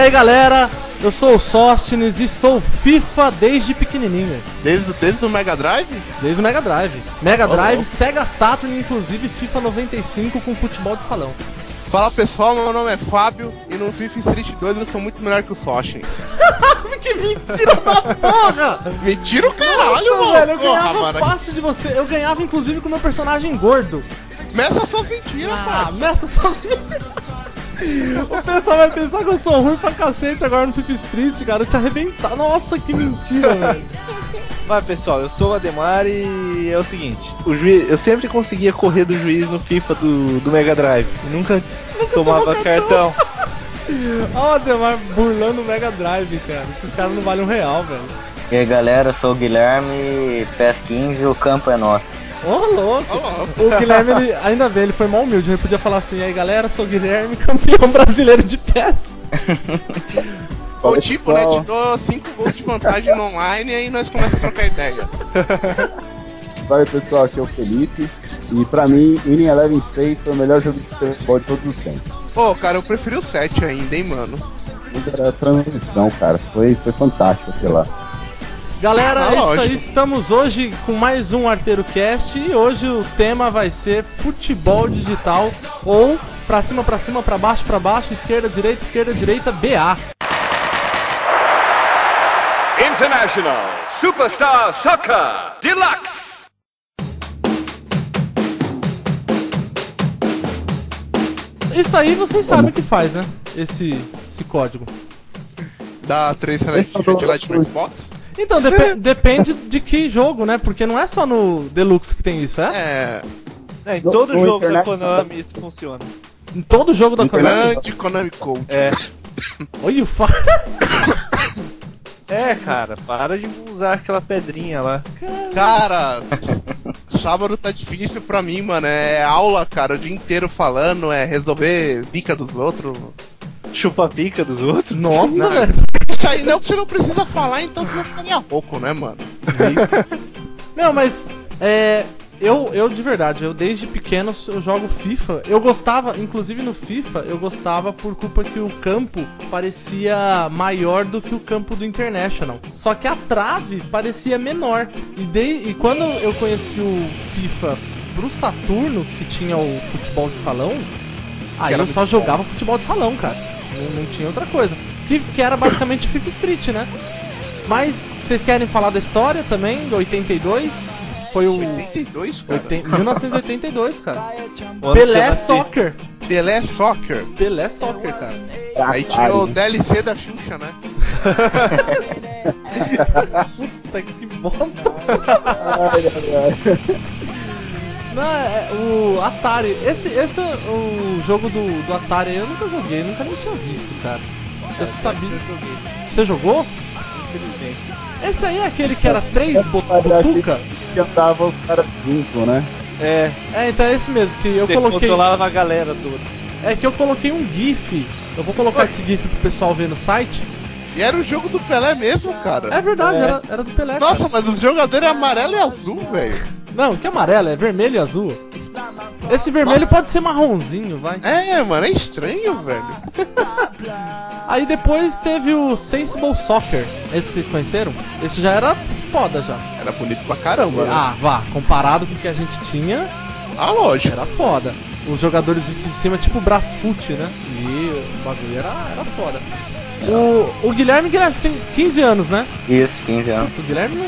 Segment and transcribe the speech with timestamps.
[0.00, 0.70] E aí galera,
[1.02, 4.42] eu sou o Sóstines e sou FIFA desde pequenininho.
[4.62, 5.90] Desde, desde o Mega Drive?
[6.22, 7.02] Desde o Mega Drive.
[7.20, 11.34] Mega Drive, Sega Saturn, inclusive FIFA 95 com futebol de salão.
[11.90, 15.42] Fala pessoal, meu nome é Fábio e no FIFA Street 2 eu sou muito melhor
[15.42, 16.24] que o Sóstines.
[16.98, 18.80] que mentira da porra!
[19.02, 20.32] Mentira o caralho, Nossa, mano!
[20.32, 21.18] velho, eu Porra, ganhava mano.
[21.18, 21.92] fácil de você.
[21.94, 24.02] Eu ganhava inclusive com o meu personagem gordo.
[24.54, 25.92] Meça suas mentiras, Ah, pai.
[25.92, 26.80] meça sozinho.
[28.22, 31.62] O pessoal vai pensar que eu sou ruim pra cacete agora no FIFA Street, cara.
[31.62, 32.36] Eu te arrebentar.
[32.36, 33.84] Nossa, que mentira, velho.
[34.66, 38.72] Vai pessoal, eu sou o Ademar e é o seguinte, o juiz, eu sempre conseguia
[38.72, 41.60] correr do juiz no FIFA do, do Mega Drive e nunca,
[42.14, 43.12] tomava cartão.
[44.32, 46.64] Ó, o Ademar burlando o Mega Drive, cara.
[46.76, 48.04] Esses caras não valem um real, velho.
[48.52, 52.06] E aí galera, eu sou o Guilherme, PES 15 o campo é nosso.
[52.44, 53.06] Ô, louco.
[53.10, 53.62] Ó, ó.
[53.62, 55.50] O Guilherme, ele, ainda bem, ele foi mal humilde.
[55.50, 59.10] Ele podia falar assim: e aí galera, sou o Guilherme, campeão brasileiro de PES.
[60.82, 61.46] Ou tipo, né?
[61.46, 65.08] Te dou 5 gols de vantagem no online e aí nós começamos a trocar ideia.
[66.66, 68.08] Fala aí, pessoal, aqui é o Felipe.
[68.52, 71.82] E pra mim, Winning Eleven 6 foi o melhor jogo de futebol de todos os
[71.82, 72.02] tempos.
[72.32, 74.38] Pô, cara, eu preferi o 7 ainda, hein, mano.
[75.12, 76.38] Era a transição, cara.
[76.38, 78.09] Foi, foi fantástico, sei lá.
[78.80, 79.74] Galera, Ah, é isso aí.
[79.74, 85.52] Estamos hoje com mais um Arteiro Cast e hoje o tema vai ser futebol digital
[85.84, 89.98] ou pra cima, pra cima, pra baixo, pra baixo, esquerda, direita, esquerda, direita, BA.
[92.78, 96.20] International Superstar Soccer Deluxe.
[101.76, 103.24] Isso aí vocês sabem o que faz, né?
[103.56, 104.86] Esse, esse código.
[106.06, 108.10] Dá 3 Celeste Red Light no Xbox?
[108.38, 110.58] Então, depe- depende de que jogo, né?
[110.58, 112.70] Porque não é só no Deluxe que tem isso, é?
[112.76, 113.22] É.
[113.86, 116.04] É, em todo no jogo da Konami isso funciona.
[116.54, 117.72] Em todo jogo da Konami.
[117.74, 118.66] Grande Konami Code.
[118.68, 118.90] É,
[119.82, 120.28] Olha o fa...
[122.28, 125.02] é cara, para de usar aquela pedrinha lá.
[125.54, 126.20] Cara,
[127.20, 128.86] sábado tá difícil pra mim, mano.
[128.86, 132.96] É aula, cara, o dia inteiro falando, é resolver pica dos outros.
[133.72, 134.96] Chupa pica dos outros.
[134.98, 135.74] Nossa, velho.
[136.20, 139.16] Isso aí não, você não precisa falar, então você vai ficaria rouco, né, mano?
[140.76, 141.26] Não, mas
[141.58, 142.04] é,
[142.38, 145.40] eu, eu de verdade, eu desde pequeno eu jogo FIFA.
[145.48, 151.22] Eu gostava, inclusive no FIFA, eu gostava por culpa que o campo parecia maior do
[151.22, 152.60] que o campo do International.
[152.74, 154.90] Só que a trave parecia menor.
[155.16, 157.78] E, de, e quando eu conheci o FIFA
[158.14, 160.76] pro Saturno, que tinha o futebol de salão,
[161.58, 163.36] aí eu só jogava futebol de salão, cara.
[163.72, 164.76] Não, não tinha outra coisa.
[165.18, 166.86] Que, era basicamente FIFA Street, né?
[167.66, 170.72] Mas vocês querem falar da história também, do 82?
[171.32, 171.58] Foi o.
[171.58, 172.60] 82, cara.
[172.60, 174.20] oiten- 1982, cara.
[174.92, 175.46] Pelé nasci.
[175.46, 175.94] Soccer.
[176.28, 177.24] Pelé Soccer.
[177.36, 178.36] Pelé Soccer, cara.
[178.86, 180.72] Aí tinha o DLC da Xuxa, né?
[183.56, 184.94] Puta que bosta.
[185.08, 186.54] Ai, ai, ai.
[188.14, 189.76] Não, é, o Atari.
[189.84, 193.92] Esse, esse é o jogo do, do Atari eu nunca joguei, nunca nem tinha visto,
[194.02, 194.20] cara.
[194.78, 195.28] Eu sabia.
[196.10, 196.66] Você jogou?
[197.28, 197.92] Infelizmente.
[198.28, 200.60] Esse aí é aquele que era três bot- Aliás, botuca?
[200.92, 202.64] Que andava os caras juntos, né?
[203.00, 205.00] É, É, então é esse mesmo, que eu você coloquei.
[205.00, 206.18] controlava a galera toda.
[206.62, 208.06] É que eu coloquei um GIF.
[208.36, 208.84] Eu vou colocar Ué.
[208.84, 210.42] esse GIF pro pessoal ver no site.
[210.94, 212.74] E era o jogo do Pelé mesmo, cara.
[212.74, 213.20] É verdade, É.
[213.20, 213.98] Era, era do Pelé.
[213.98, 214.30] Nossa, cara.
[214.32, 216.42] mas os jogadores é amarelo e azul, velho.
[216.74, 218.32] Não, que amarelo, é vermelho e azul.
[219.30, 221.18] Esse vermelho pode ser marronzinho, vai.
[221.22, 222.84] É, mano, é estranho, velho.
[224.48, 226.84] Aí depois teve o Sensible Soccer.
[227.14, 227.92] Esse vocês conheceram?
[228.22, 228.74] Esse já era
[229.12, 229.56] foda já.
[229.80, 230.90] Era bonito pra caramba, né?
[230.92, 233.06] Ah, vá, comparado com o que a gente tinha,
[233.56, 234.12] Ah, lógico.
[234.14, 234.74] era foda.
[235.08, 237.28] Os jogadores de cima, tipo Brasfoot, né?
[237.58, 237.90] E
[238.20, 239.40] o bagulho era, era foda.
[240.08, 242.46] O, o Guilherme, Guilherme, tem 15 anos, né?
[242.68, 243.50] Isso, 15 anos.
[243.58, 244.04] O Guilherme não,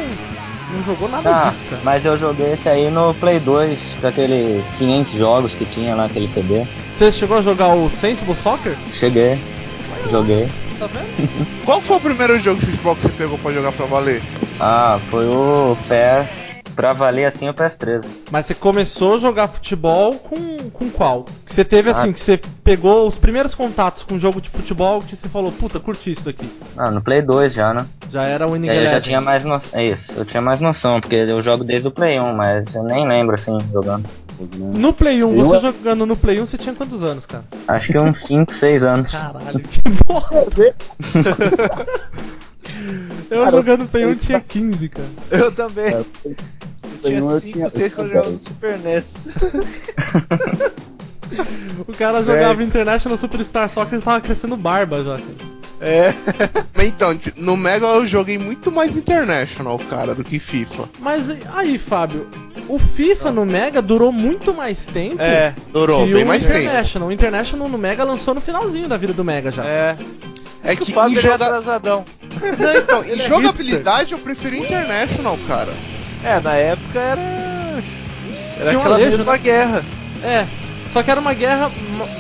[0.73, 1.83] não jogou nada Ah, disso, cara.
[1.85, 6.07] mas eu joguei esse aí no Play 2, com aqueles 500 jogos que tinha lá,
[6.07, 6.65] aquele CD.
[6.97, 8.77] Você chegou a jogar o Sensible Soccer?
[8.93, 9.39] Cheguei,
[10.11, 10.49] joguei.
[10.79, 11.47] Tá vendo?
[11.65, 14.23] Qual foi o primeiro jogo de futebol que você pegou pra jogar pra valer?
[14.61, 16.27] Ah, foi o PES,
[16.75, 18.09] pra valer assim o PES 13.
[18.31, 21.25] Mas você começou a jogar futebol com, com qual?
[21.45, 22.13] Que você teve assim, Ah.
[22.13, 26.13] que você pegou os primeiros contatos com jogo de futebol que você falou, puta, curti
[26.13, 26.49] isso daqui.
[26.77, 27.87] Ah, no Play 2 já, né?
[28.11, 29.79] Já era o Winning aí eu já tinha mais noção.
[29.79, 32.83] É isso, eu tinha mais noção, porque eu jogo desde o Play 1, mas eu
[32.83, 34.09] nem lembro assim, jogando.
[34.59, 37.45] No Play 1, Eu- você jogando no Play 1, você tinha quantos anos, cara?
[37.69, 39.11] Acho que uns 5, 6 anos.
[39.11, 40.75] Caralho, que bosta!
[43.31, 45.09] Eu Cara, jogando Play 1 eu- tinha 15, cara.
[45.31, 45.87] Eu também.
[45.87, 46.07] É, Eu
[47.03, 49.05] tinha eu 5, tinha- 6 quando eu jogava no Super NES.
[51.89, 55.13] O cara jogava International Superstar Soccer e tava crescendo barba já.
[55.19, 55.53] cara.
[55.81, 56.13] É.
[56.85, 60.89] Então, no Mega eu joguei muito mais International, cara, do que FIFA.
[60.99, 62.27] Mas aí, Fábio,
[62.69, 65.55] o FIFA no Mega durou muito mais tempo É.
[65.73, 66.59] Durou que bem o mais tempo.
[66.59, 67.09] International.
[67.09, 69.65] O International no Mega lançou no finalzinho da vida do Mega já.
[69.65, 69.97] É.
[70.65, 71.45] É O que em, é joga...
[71.47, 72.05] atrasadão.
[72.59, 75.73] Não, então, em é jogabilidade eu preferi International, cara.
[76.25, 77.21] É, na época era.
[78.59, 79.85] Era Tinha aquela alejo, mesma guerra.
[80.23, 80.47] É.
[80.93, 81.71] Só que era uma guerra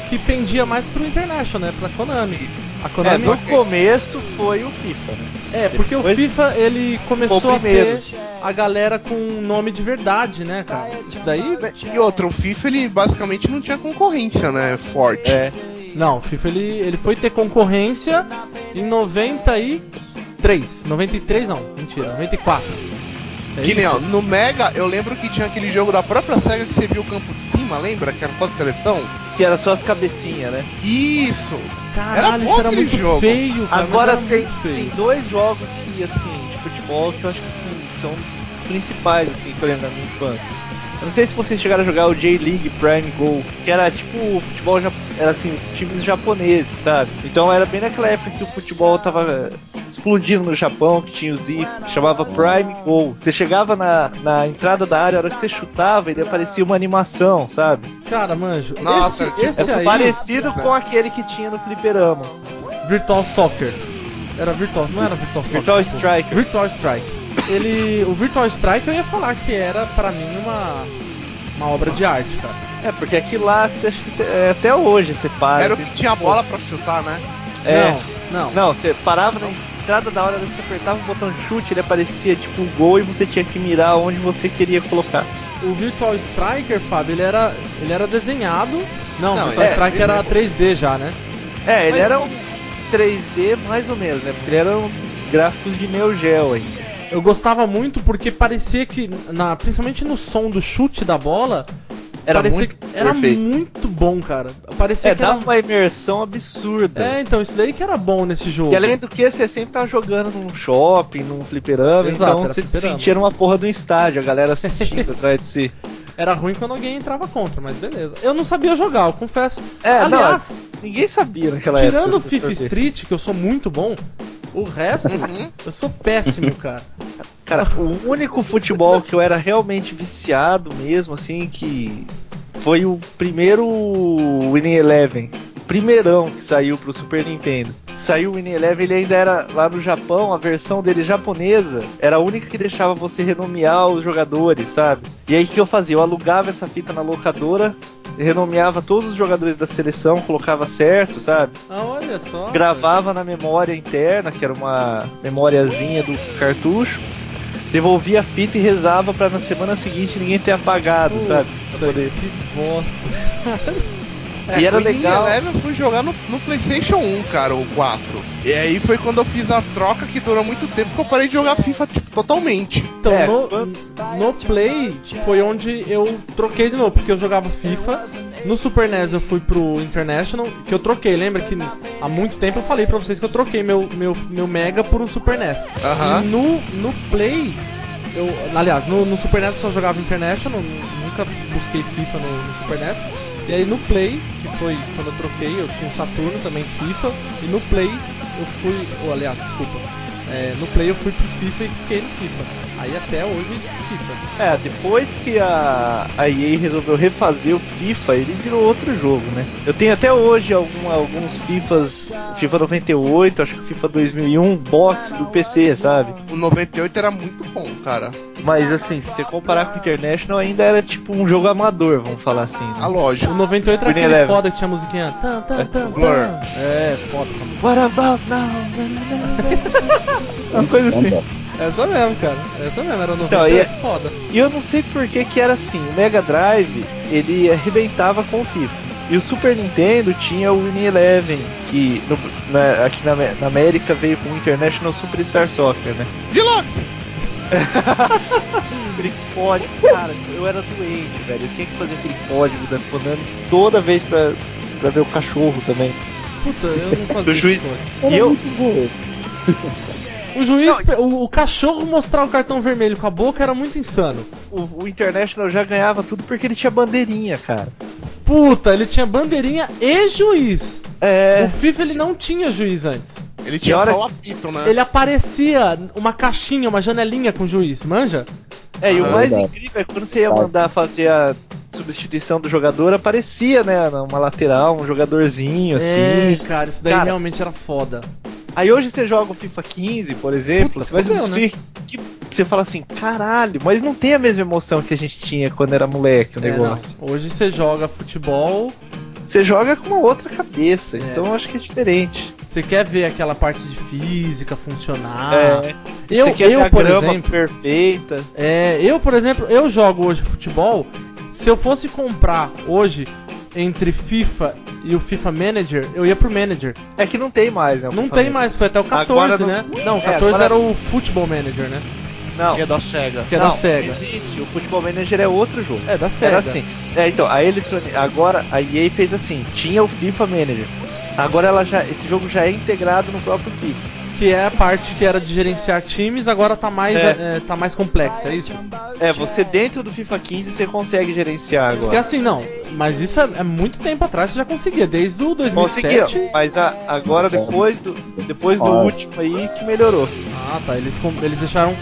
[0.08, 1.74] que pendia mais pro International, né?
[1.78, 2.36] Pra Konami.
[2.82, 3.24] A É, Konami.
[3.26, 5.28] no começo foi o FIFA, né?
[5.52, 8.00] É, porque o Depois- FIFA ele começou o a ter
[8.42, 10.90] a galera com nome de verdade, né, cara?
[11.06, 11.58] Isso daí.
[11.92, 14.76] E outra, o FIFA ele basicamente não tinha concorrência, né?
[14.78, 15.30] Forte.
[15.30, 15.52] É.
[15.94, 18.26] Não, o FIFA ele, ele foi ter concorrência
[18.74, 20.84] em 93.
[20.86, 22.64] 93 não, mentira, 94.
[23.58, 26.64] É Que nem, ó, no Mega eu lembro que tinha aquele jogo da própria SEGA
[26.64, 28.12] que você viu o campo de cima, lembra?
[28.12, 28.98] Que era só de seleção?
[29.36, 30.64] Que era só as cabecinhas, né?
[30.82, 31.54] Isso!
[31.94, 33.20] Caralho, Era bom isso era aquele muito jogo.
[33.20, 33.82] feio, cara.
[33.82, 34.90] Agora tem, muito tem feio.
[34.96, 38.14] dois jogos que, assim, de futebol que eu acho que assim, são
[38.66, 40.71] principais, assim, eu lembro da minha infância.
[41.02, 44.36] Eu não sei se vocês chegaram a jogar o J-League Prime Go, que era tipo
[44.36, 47.10] o futebol, ja- era assim, os times japoneses, sabe?
[47.24, 51.34] Então era bem naquela época que o futebol tava eh, explodindo no Japão, que tinha
[51.34, 53.14] o Z, que chamava Prime Go.
[53.18, 56.76] Você chegava na, na entrada da área, a hora que você chutava, ele aparecia uma
[56.76, 57.88] animação, sabe?
[58.08, 58.74] Cara, manjo.
[58.80, 62.22] Nossa, esse, tipo, esse É aí, parecido com aquele que tinha no fliperama.
[62.88, 63.74] Virtual Soccer.
[64.38, 65.60] Era Virtual, não era Virtual Soccer.
[65.62, 65.96] Virtual pô.
[65.96, 66.34] Striker.
[66.36, 67.21] Virtual Strike.
[67.48, 70.84] Ele, o Virtual Strike eu ia falar que era pra mim uma
[71.56, 72.54] uma obra de arte, cara.
[72.82, 75.62] É, porque aqui lá, acho que é, até hoje você para.
[75.64, 77.20] Era o você- que tinha bola pra chutar, né?
[77.64, 77.94] É.
[78.30, 78.50] Não, não.
[78.52, 79.48] Não, você parava na
[79.82, 83.02] entrada da hora, você apertava o botão de chute, ele aparecia tipo um gol e
[83.02, 85.24] você tinha que mirar onde você queria colocar.
[85.62, 88.82] O Virtual Striker, Fábio, ele era ele era desenhado.
[89.20, 91.12] Não, Não, o Virtual é, Striker era ele- 3D já, né?
[91.66, 92.28] É, ele Mas era um
[92.90, 94.32] 3D mais ou menos, né?
[94.32, 94.90] Porque ele era um
[95.30, 96.81] gráficos de Neo Geo ainda.
[97.12, 101.66] Eu gostava muito porque parecia que, na, principalmente no som do chute da bola,
[102.24, 103.40] Era parecia muito que era perfeito.
[103.40, 104.50] muito bom, cara.
[104.78, 105.32] Parecia É, que era...
[105.32, 107.02] dava uma imersão absurda.
[107.04, 108.72] É, então, isso daí que era bom nesse jogo.
[108.72, 112.54] E além do que, você sempre tava jogando num shopping, num fliperama, Exato, então era
[112.54, 112.98] você se fliperama.
[112.98, 115.72] sentia numa porra do estádio, a galera assistindo atrás de si.
[116.22, 118.14] Era ruim quando alguém entrava contra, mas beleza.
[118.22, 119.60] Eu não sabia jogar, eu confesso.
[119.82, 122.28] É, Aliás, não, ninguém sabia naquela tirando o época.
[122.28, 123.96] FIFA Street, que eu sou muito bom,
[124.54, 125.50] o resto, Uhum.
[125.66, 126.84] eu sou péssimo, cara.
[127.44, 132.06] Cara, o único futebol que eu era realmente viciado mesmo, assim, que
[132.60, 133.66] foi o primeiro
[134.52, 135.28] Winning Eleven.
[135.66, 137.74] Primeirão que saiu pro Super Nintendo.
[137.96, 142.16] Saiu o Winning Eleven, ele ainda era lá no Japão, a versão dele japonesa era
[142.16, 145.02] a única que deixava você renomear os jogadores, sabe?
[145.28, 145.94] E aí o que eu fazia?
[145.96, 147.76] Eu alugava essa fita na locadora,
[148.18, 151.52] renomeava todos os jogadores da seleção, colocava certo, sabe?
[151.70, 152.50] Ah, olha só.
[152.50, 157.00] gravava na memória interna, que era uma memóriazinha do cartucho,
[157.70, 161.48] devolvia a fita e rezava pra na semana seguinte ninguém ter apagado, sabe?
[161.70, 162.92] Pra poder- Que bosta.
[164.58, 165.26] E era legal.
[165.26, 168.02] Eleven eu fui jogar no, no PlayStation 1, cara, o 4.
[168.44, 171.28] E aí foi quando eu fiz a troca que durou muito tempo que eu parei
[171.28, 172.84] de jogar FIFA tipo, totalmente.
[173.00, 173.48] Então, É, no,
[174.18, 178.04] no Play foi onde eu troquei de novo, porque eu jogava FIFA.
[178.44, 181.14] No Super NES eu fui pro International, que eu troquei.
[181.16, 181.56] Lembra que
[182.00, 185.00] há muito tempo eu falei pra vocês que eu troquei meu, meu, meu Mega por
[185.00, 185.64] um Super NES.
[185.84, 186.22] Aham.
[186.22, 187.54] E no, no Play,
[188.16, 192.36] eu, aliás, no, no Super NES eu só jogava International, nu- nunca busquei FIFA no,
[192.36, 193.04] no Super NES.
[193.48, 197.12] E aí no Play, que foi quando eu troquei, eu tinha um Saturno também FIFA,
[197.42, 197.90] e no Play
[198.38, 199.78] eu fui, ou aliás, desculpa,
[200.30, 202.71] é, no Play eu fui pro FIFA e fiquei no FIFA.
[202.82, 204.42] Aí até hoje, FIFA.
[204.42, 209.46] É, depois que a, a EA resolveu refazer o FIFA, ele virou outro jogo, né?
[209.64, 212.08] Eu tenho até hoje algum, alguns FIFAs,
[212.38, 216.12] FIFA 98, acho que FIFA 2001, box do PC, sabe?
[216.32, 218.10] O 98 era muito bom, cara.
[218.42, 222.20] Mas assim, se você comparar com o International, ainda era tipo um jogo amador, vamos
[222.20, 222.64] falar assim.
[222.64, 222.74] Né?
[222.80, 223.32] Ah, lógico.
[223.32, 224.26] O 98 era aquele Eleven.
[224.26, 225.14] foda que tinha a musiquinha.
[225.22, 226.16] Tan, tan, tan, Blur.
[226.56, 227.64] É, foda essa música.
[227.64, 228.50] What about now?
[230.52, 231.41] Uma coisa assim.
[231.58, 232.36] Essa mesmo, cara.
[232.66, 234.12] Essa mesmo, era o 98 Então, e- foda.
[234.30, 235.78] E eu não sei por que que era assim.
[235.90, 238.82] O Mega Drive, ele arrebentava com o FIFA.
[239.10, 241.38] E o Super Nintendo tinha o Winning Eleven,
[241.70, 242.18] que no-
[242.48, 246.06] na- aqui na, na América veio com o International Superstar Soccer, né?
[246.32, 246.82] Deluxe!
[248.94, 251.42] Aquele código, cara, eu era doente, velho.
[251.44, 254.32] Eu tinha que fazer aquele código da Konami toda vez pra,
[254.80, 255.92] pra ver o cachorro também.
[256.42, 257.62] Puta, eu não fazia Do juiz.
[258.10, 258.88] E eu- muito bom.
[260.36, 264.24] O juiz, o, o cachorro mostrar o cartão vermelho com a boca era muito insano.
[264.50, 267.68] O, o International já ganhava tudo porque ele tinha bandeirinha, cara.
[268.24, 270.80] Puta, ele tinha bandeirinha e juiz.
[271.00, 271.44] É.
[271.46, 273.14] O FIFA ele não tinha juiz antes.
[273.44, 274.64] Ele tinha hora só o apito, né?
[274.68, 278.24] Ele aparecia uma caixinha, uma janelinha com o juiz, manja?
[278.80, 279.44] É, e o Ah, mais verdade.
[279.50, 281.34] incrível é que quando você ia mandar fazer a
[281.72, 285.86] substituição do jogador, aparecia, né, uma lateral, um jogadorzinho, assim.
[285.86, 288.00] É, cara, isso daí Cara, realmente era foda.
[288.54, 291.50] Aí hoje você joga o FIFA 15, por exemplo, Puta, você vai fodeu, né?
[291.86, 295.50] que você fala assim, caralho, mas não tem a mesma emoção que a gente tinha
[295.50, 296.62] quando era moleque o É, não.
[296.64, 296.96] negócio.
[297.00, 298.72] Hoje você joga futebol,
[299.26, 301.00] Você joga com uma outra cabeça, É.
[301.00, 302.34] então eu acho que é diferente.
[302.48, 305.32] você quer ver aquela parte de física funcionar.
[305.34, 305.74] é,
[306.10, 308.22] eu, você quer ver eu a por exemplo, perfeita.
[308.34, 310.86] É, eu, por exemplo, eu jogo hoje futebol.
[311.30, 313.06] Se eu fosse comprar hoje
[313.54, 314.54] entre FIFA
[314.84, 316.74] e o FIFA Manager, eu ia pro Manager.
[316.96, 317.88] É que não tem mais, né?
[317.92, 319.64] Não FIFA tem mais, foi até o 14, Agora não- né?
[319.84, 321.80] Não, o É, 14 agora- era o Football Manager, né?
[322.36, 323.26] Não, Que é da SEGA.
[323.28, 323.92] Que é não, da SEGA.
[323.92, 325.82] Existe, o Futebol Manager é outro jogo.
[325.86, 326.26] É, da SEGA.
[326.28, 326.64] Era assim.
[326.96, 327.94] É, então, a Electronic.
[327.94, 330.66] Agora a EA fez assim: tinha o FIFA Manager.
[331.16, 334.01] Agora ela já, esse jogo já é integrado no próprio FIFA.
[334.22, 337.16] Que é a parte que era de gerenciar times, agora tá mais, É.
[337.38, 338.52] é, tá mais complexa, é isso?
[339.00, 341.98] É, você dentro do FIFA 15 você consegue gerenciar Porque agora.
[341.98, 342.40] assim, não,
[342.76, 346.02] mas isso é, é muito tempo atrás você já conseguia, desde o 2007.
[346.04, 350.08] Conseguiu, mas a- agora depois do, depois do último aí que melhorou.
[350.32, 351.74] Ah, tá, eles, eles deixaram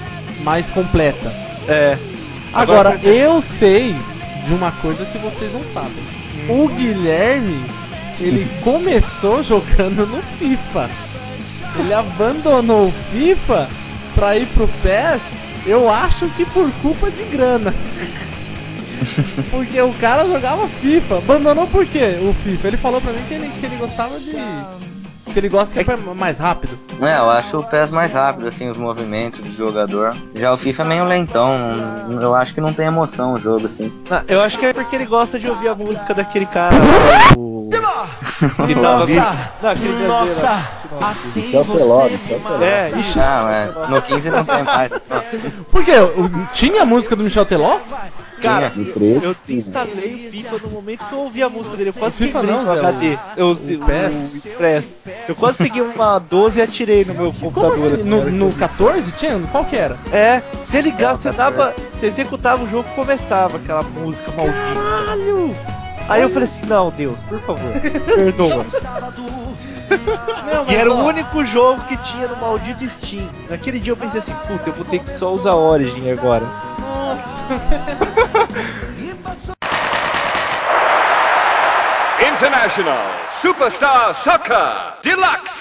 [0.42, 1.30] mais completa.
[1.68, 1.98] É.
[2.54, 3.94] Agora, exemplo, eu sei
[4.46, 6.02] de uma coisa que vocês não sabem.
[6.48, 7.66] O Guilherme,
[8.18, 10.88] ele começou jogando no FIFA.
[11.78, 13.68] Ele abandonou o FIFA
[14.14, 15.36] pra ir pro PES,
[15.66, 17.72] eu acho que por culpa de grana.
[19.50, 21.18] Porque o cara jogava FIFA.
[21.18, 22.68] Abandonou por quê o FIFA?
[22.68, 24.36] Ele falou pra mim que ele, que ele gostava de.
[25.32, 26.76] Que ele gosta que é mais rápido.
[27.00, 30.16] É, eu acho o PES mais rápido, assim, os movimentos do jogador.
[30.34, 31.72] Já o FIFA é meio lentão,
[32.20, 33.92] eu acho que não tem emoção o jogo, assim.
[34.10, 36.74] não, eu acho que é porque ele gosta de ouvir a música daquele cara.
[37.38, 37.68] O...
[38.66, 39.24] Que tava vivo.
[41.00, 42.62] Assim Michel Teló, Michel Teló.
[42.62, 44.92] É, ixi, Não, é, no 15 não tem mais.
[45.70, 45.92] Por quê?
[46.52, 47.78] Tinha a música do Michel Teló?
[48.40, 49.36] cara, No 13, eu sim, né?
[49.46, 51.90] desinstalei o FIFA no momento que eu ouvi a música dele.
[51.90, 53.18] Eu quase FIFA quebrei não, no HD.
[53.36, 53.76] Eu, o, PES.
[53.76, 54.94] o Express.
[55.28, 57.74] Eu quase peguei uma 12 e atirei no meu computador.
[57.74, 57.94] assim?
[58.00, 58.58] assim, No, no eu vi.
[58.58, 59.38] 14 tinha?
[59.52, 59.98] Qual que era?
[60.12, 61.74] É, se ligasse, você dava.
[61.94, 64.58] Você executava o jogo começava aquela música maldita.
[64.58, 65.54] Caralho!
[66.08, 67.70] Aí eu falei assim, não, Deus, por favor,
[68.16, 68.66] perdoa.
[70.44, 73.28] Meu, E mas, era o ó, único jogo que tinha no maldito Steam.
[73.48, 76.44] Naquele dia eu pensei assim, puta, eu vou ter que só usar Origin agora.
[76.78, 77.40] Nossa.
[82.20, 82.98] International
[83.42, 85.60] Superstar Soccer Deluxe.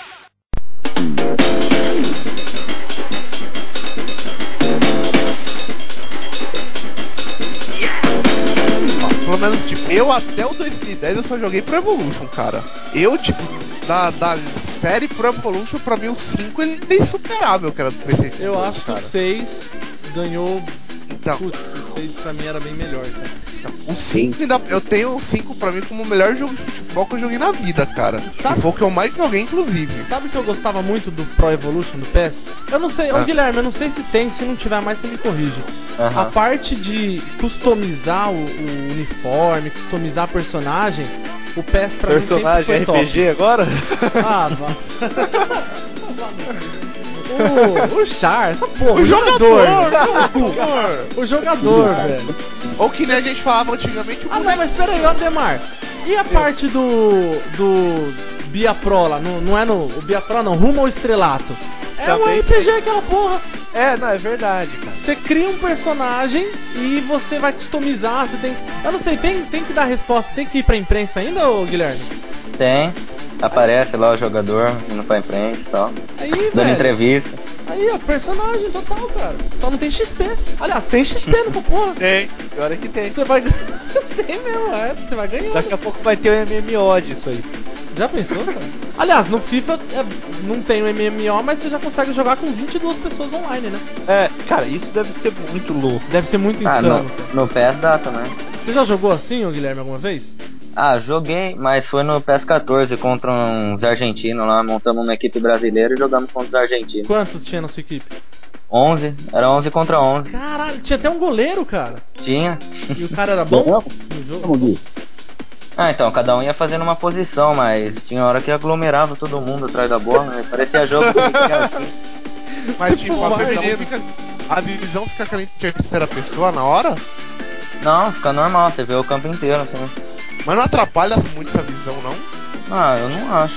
[9.03, 12.63] Ó, Pelo menos, tipo, eu até o 2010 eu só joguei Pro Evolution, cara.
[12.93, 13.41] Eu, tipo,
[13.89, 14.37] da, da
[14.79, 18.43] série Pro Evolution, pra mim o 5 ele é insuperável, era do PlayStation.
[18.43, 18.99] Eu 2, acho que cara.
[18.99, 19.69] o 6
[20.13, 20.63] ganhou.
[21.11, 21.57] Então, Putz,
[21.89, 23.29] o 6 pra mim era bem melhor, cara.
[23.59, 24.61] então, o 5 ainda.
[24.67, 27.37] Eu tenho o 5 pra mim como o melhor jogo de futebol que eu joguei
[27.37, 28.21] na vida, cara.
[28.41, 28.57] Sabe?
[28.59, 30.05] E foi o que eu mais joguei, inclusive.
[30.07, 32.39] Sabe que eu gostava muito do Pro Evolution do PES?
[32.71, 33.23] Eu não sei, ô Ah.
[33.23, 35.61] Guilherme, eu não sei se tem, se não tiver mais você me corrige.
[35.97, 36.31] A Aham.
[36.31, 41.05] parte de customizar o, o uniforme, customizar personagem,
[41.57, 43.65] o PES pra mim Personagem sempre foi RPG agora?
[43.65, 44.17] top.
[44.25, 44.75] Ah, vá.
[47.33, 49.65] o, o Char, essa porra, O jogador!
[49.65, 50.29] jogador.
[50.35, 51.07] o jogador!
[51.17, 52.35] O jogador, velho.
[52.77, 55.61] Ou que nem a gente falava antigamente, o Ah, não, mas pera aí, ó, Demar.
[56.07, 57.39] E a parte do.
[57.57, 58.13] do.
[58.49, 59.19] Bia Pro lá?
[59.19, 59.85] No, não é no.
[59.85, 61.55] O Bia Pro não, rumo ao estrelato.
[61.97, 63.41] É um Também RPG aquela porra.
[63.73, 64.95] É, não, é verdade, cara.
[64.95, 68.55] Você cria um personagem e você vai customizar, você tem.
[68.83, 71.63] Eu não sei, tem, tem que dar resposta, tem que ir pra imprensa ainda, ô
[71.65, 72.01] Guilherme?
[72.57, 72.93] Tem,
[73.41, 76.71] aparece lá o jogador indo pra frente e tal, Aí, dando velho.
[76.71, 77.29] entrevista.
[77.67, 79.35] Aí, ó, personagem total, cara.
[79.55, 80.31] Só não tem XP.
[80.59, 81.93] Aliás, tem XP nessa porra.
[81.93, 83.11] Tem, pior é que tem.
[83.11, 83.41] Você vai.
[84.15, 84.95] tem mesmo, é.
[84.95, 85.53] Você vai ganhando.
[85.53, 87.43] Daqui a pouco vai ter o MMO disso aí.
[87.99, 88.61] Já pensou, cara?
[88.97, 90.05] Aliás, no FIFA é,
[90.47, 93.79] não tem o MMO, mas você já consegue jogar com 22 pessoas online, né?
[94.07, 96.01] É, cara, isso deve ser muito louco.
[96.09, 97.05] Deve ser muito Ah, insano.
[97.33, 98.23] no, no PES dá também.
[98.63, 100.33] Você já jogou assim, ô Guilherme, alguma vez?
[100.73, 105.93] Ah, joguei, mas foi no PES 14 contra uns argentinos lá, montamos uma equipe brasileira
[105.93, 107.05] e jogamos contra os argentinos.
[107.05, 108.05] Quantos tinha na sua equipe?
[108.71, 110.29] 11, era 11 contra 11.
[110.29, 111.95] Caralho, tinha até um goleiro, cara.
[112.21, 112.57] Tinha.
[112.97, 113.83] E o cara era bom
[114.15, 114.77] no jogo.
[115.81, 119.65] Ah, então, cada um ia fazendo uma posição, mas tinha hora que aglomerava todo mundo
[119.67, 120.45] atrás da bola, né?
[120.49, 121.89] Parecia jogo assim.
[122.77, 124.01] Mas tipo, a Tipo, visão fica.
[124.49, 126.95] A visão fica aquela em terceira pessoa na hora,
[127.81, 129.89] Não, fica normal, você vê o campo inteiro, assim.
[130.45, 132.13] mas não atrapalha muito essa visão, não.
[132.69, 133.55] Ah, eu não acho.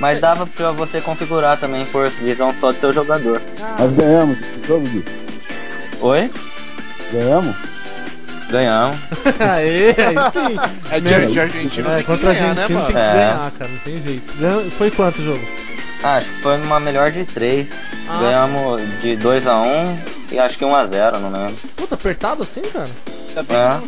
[0.00, 3.40] Mas dava pra você configurar também por visão só do seu jogador.
[3.78, 5.04] Nós ganhamos esse jogo, Gui.
[6.00, 6.30] Oi?
[7.12, 7.54] Ganhamos?
[8.50, 8.96] Ganhamos.
[9.40, 10.56] Aê, aí sim.
[10.90, 13.12] É de, de Argentina É, contra a ganhar, Argentina né, tem que É.
[13.12, 14.32] ganhar, cara, não tem jeito.
[14.78, 15.44] Foi quanto o jogo?
[16.02, 17.68] Ah, acho que foi numa melhor de 3.
[18.08, 18.18] Ah.
[18.20, 19.98] Ganhamos de 2x1
[20.30, 21.56] e acho que 1x0, não lembro.
[21.76, 22.88] Puta, apertado assim, cara?
[23.48, 23.68] Bem É.
[23.68, 23.82] não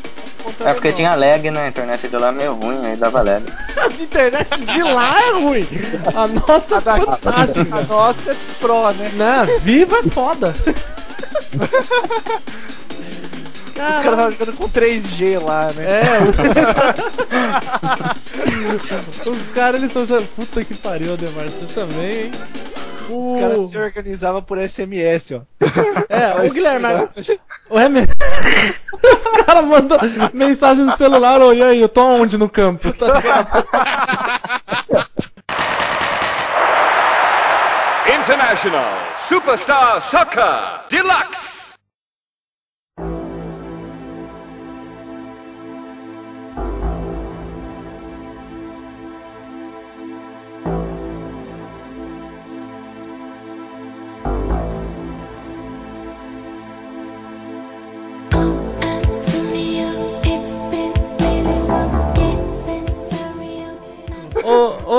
[0.67, 0.97] É porque não.
[0.97, 1.67] tinha lag, né?
[1.67, 3.45] A internet de lá é meio ruim, aí dava lag.
[3.79, 5.69] A internet de lá é ruim.
[6.15, 7.81] A nossa é A da- A fantástica.
[7.83, 9.11] nossa é pro, né?
[9.15, 9.47] Né?
[9.61, 10.55] Viva é foda.
[13.79, 16.03] Os caras estavam jogando com 3G lá, né?
[16.03, 16.19] É.
[19.29, 20.21] Os caras eles estão já.
[20.35, 22.33] Puta que pariu, Demar, você também, hein?
[23.09, 25.41] Os caras se organizavam por SMS, ó.
[26.09, 27.09] É, o Guilherme.
[27.71, 28.01] O Remy...
[29.01, 29.97] Os caras mandam
[30.33, 32.93] mensagem no celular, ô, e aí, eu tô onde no campo?
[32.93, 33.65] Tá ligado?
[38.07, 38.85] International
[39.29, 41.48] Superstar Soccer Deluxe.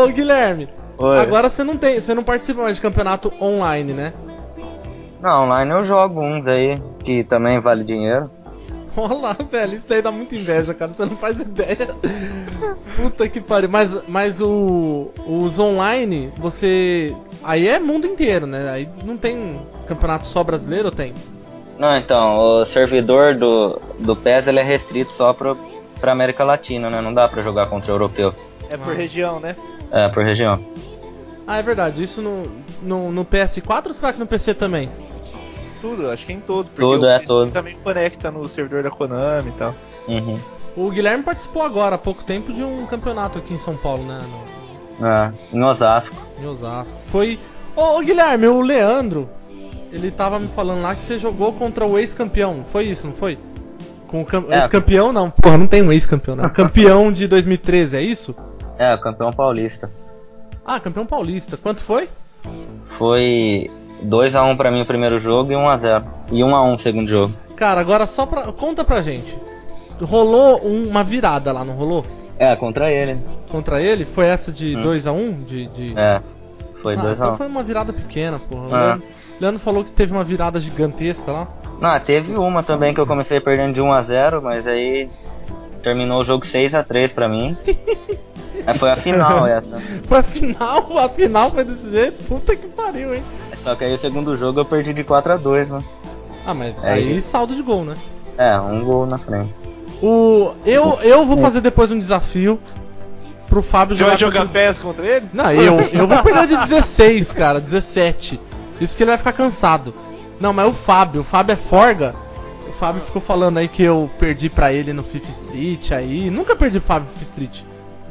[0.04, 1.20] Ô, Guilherme, Oi.
[1.20, 4.14] agora você não tem, você não participa mais de campeonato online, né?
[5.22, 8.32] Não, online eu jogo uns aí, que também vale dinheiro.
[8.96, 11.90] Olha lá, velho, isso daí dá muita inveja, cara, você não faz ideia.
[12.96, 13.70] Puta que pariu.
[13.70, 17.16] Mas, mas o, os online, você.
[17.44, 18.70] Aí é mundo inteiro, né?
[18.70, 21.14] Aí não tem campeonato só brasileiro ou tem?
[21.78, 25.58] Não, então, o servidor do, do PES ele é restrito só pro,
[26.00, 27.00] pra América Latina, né?
[27.00, 28.34] Não dá pra jogar contra europeu.
[28.70, 29.56] É por região, né?
[29.92, 30.60] É, por região.
[31.48, 32.04] Ah, é verdade.
[32.04, 32.44] Isso no,
[32.82, 34.90] no, no PS4 ou será que no PC também?
[35.82, 36.66] Tudo, acho que em todo.
[36.68, 37.52] Porque Tudo, o é, PC todo.
[37.52, 39.74] também conecta no servidor da Konami e tal.
[40.08, 40.38] Uhum.
[40.76, 44.22] O Guilherme participou agora, há pouco tempo, de um campeonato aqui em São Paulo, né?
[45.00, 46.16] No, É, em Osasco.
[46.40, 46.94] em Osasco.
[47.12, 47.40] Foi.
[47.76, 49.30] Ô, ô, Guilherme, o Leandro,
[49.92, 52.64] ele tava me falando lá que você jogou contra o ex-campeão.
[52.72, 53.38] Foi isso, não foi?
[54.08, 54.58] Com o cam- É.
[54.60, 55.30] ex-campeão, não.
[55.32, 56.50] Porra, não tem um ex-campeão, né?
[56.54, 58.36] Campeão de 2013, é isso?
[58.80, 59.92] É, campeão paulista.
[60.66, 61.58] Ah, campeão paulista.
[61.58, 62.10] Quanto foi?
[62.98, 63.70] Foi
[64.04, 66.04] 2x1 pra mim o primeiro jogo e 1x0.
[66.32, 67.34] E 1x1 o segundo jogo.
[67.56, 68.44] Cara, agora só pra.
[68.54, 69.38] Conta pra gente.
[70.02, 72.06] Rolou um- uma virada lá, não rolou?
[72.38, 73.20] É, contra ele.
[73.52, 74.06] Contra ele?
[74.06, 74.82] Foi essa de Hum.
[74.82, 75.44] 2x1?
[75.44, 76.00] De, de...
[76.00, 76.22] É,
[76.82, 77.14] foi Ah, 2x1.
[77.16, 78.68] então foi uma virada pequena, porra.
[78.68, 78.80] O Ah.
[78.88, 79.04] Leandro,
[79.42, 81.48] Leandro falou que teve uma virada gigantesca lá.
[81.82, 85.10] Não, teve uma também que eu comecei perdendo de 1x0, mas aí
[85.80, 87.58] terminou o jogo 6x3 pra mim.
[88.66, 89.78] Aí foi a final essa.
[90.08, 92.24] Foi a final, a final foi desse jeito.
[92.26, 93.24] Puta que pariu, hein?
[93.64, 95.84] Só que aí o segundo jogo eu perdi de 4x2, né?
[96.46, 97.96] Ah, mas É aí saldo de gol, né?
[98.38, 99.54] É, um gol na frente.
[100.02, 102.58] O, eu, eu vou fazer depois um desafio
[103.50, 104.40] pro Fábio Você vai jogar.
[104.40, 105.26] jogar contra- PES contra ele?
[105.34, 108.40] Não, eu, eu vou perder de 16, cara, 17.
[108.80, 109.94] Isso porque ele vai ficar cansado.
[110.40, 112.16] Não, mas o Fábio, o Fábio é forga.
[112.80, 116.30] O Fábio ficou falando aí que eu perdi pra ele no Fifth Street aí.
[116.30, 117.60] Nunca perdi pro Fábio no Fifth Street.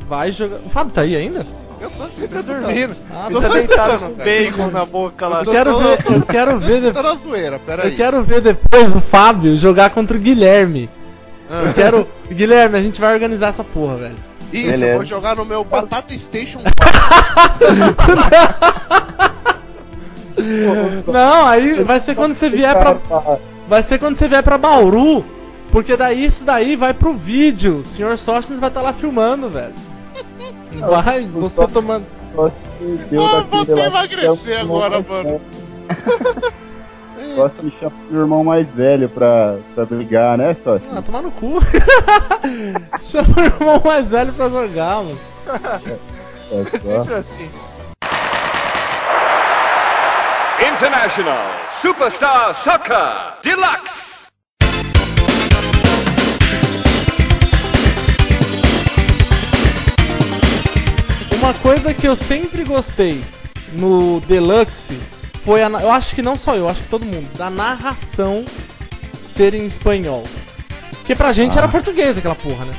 [0.06, 0.56] Vai jogar.
[0.58, 1.46] O Fábio tá aí ainda?
[1.80, 2.94] Eu tô aqui, Ele tá tô dormindo.
[3.10, 5.40] Ah, tô tá deitado com bacon na boca lá.
[5.42, 7.02] Eu quero tô- ver, eu quero ver depois.
[7.06, 7.60] na zoeira.
[7.82, 10.90] Eu quero ver depois o Fábio jogar contra o Guilherme.
[11.48, 12.06] Eu Ah, quero.
[12.30, 14.16] Guilherme, a gente vai organizar essa porra, velho.
[14.52, 14.86] Isso, Beleza.
[14.86, 16.60] eu vou jogar no meu Batata Station.
[21.06, 22.96] Não, aí vai ser quando você vier pra.
[23.68, 25.24] Vai ser quando você vier pra Bauru.
[25.70, 27.80] Porque daí isso daí vai pro vídeo.
[27.80, 29.74] O senhor Sóstenes vai estar lá filmando, velho.
[30.88, 32.04] Vai, você tomando.
[32.36, 32.50] Ah,
[33.50, 35.40] você emagrecer agora, mano.
[37.34, 40.78] Gosta de chamar o irmão mais velho pra, pra brigar, né, só?
[40.94, 41.58] Ah, tomar no cu.
[43.02, 45.18] Chama o irmão mais velho pra jogar, mano.
[46.52, 47.02] É só.
[47.02, 47.50] Sempre assim.
[50.60, 54.08] International Superstar Soccer Deluxe.
[61.38, 63.22] Uma coisa que eu sempre gostei
[63.74, 64.98] no Deluxe
[65.44, 65.68] foi a.
[65.68, 68.44] Eu acho que não só eu, acho que todo mundo, da narração
[69.22, 70.24] ser em espanhol.
[70.90, 72.74] Porque pra gente era português aquela porra, né?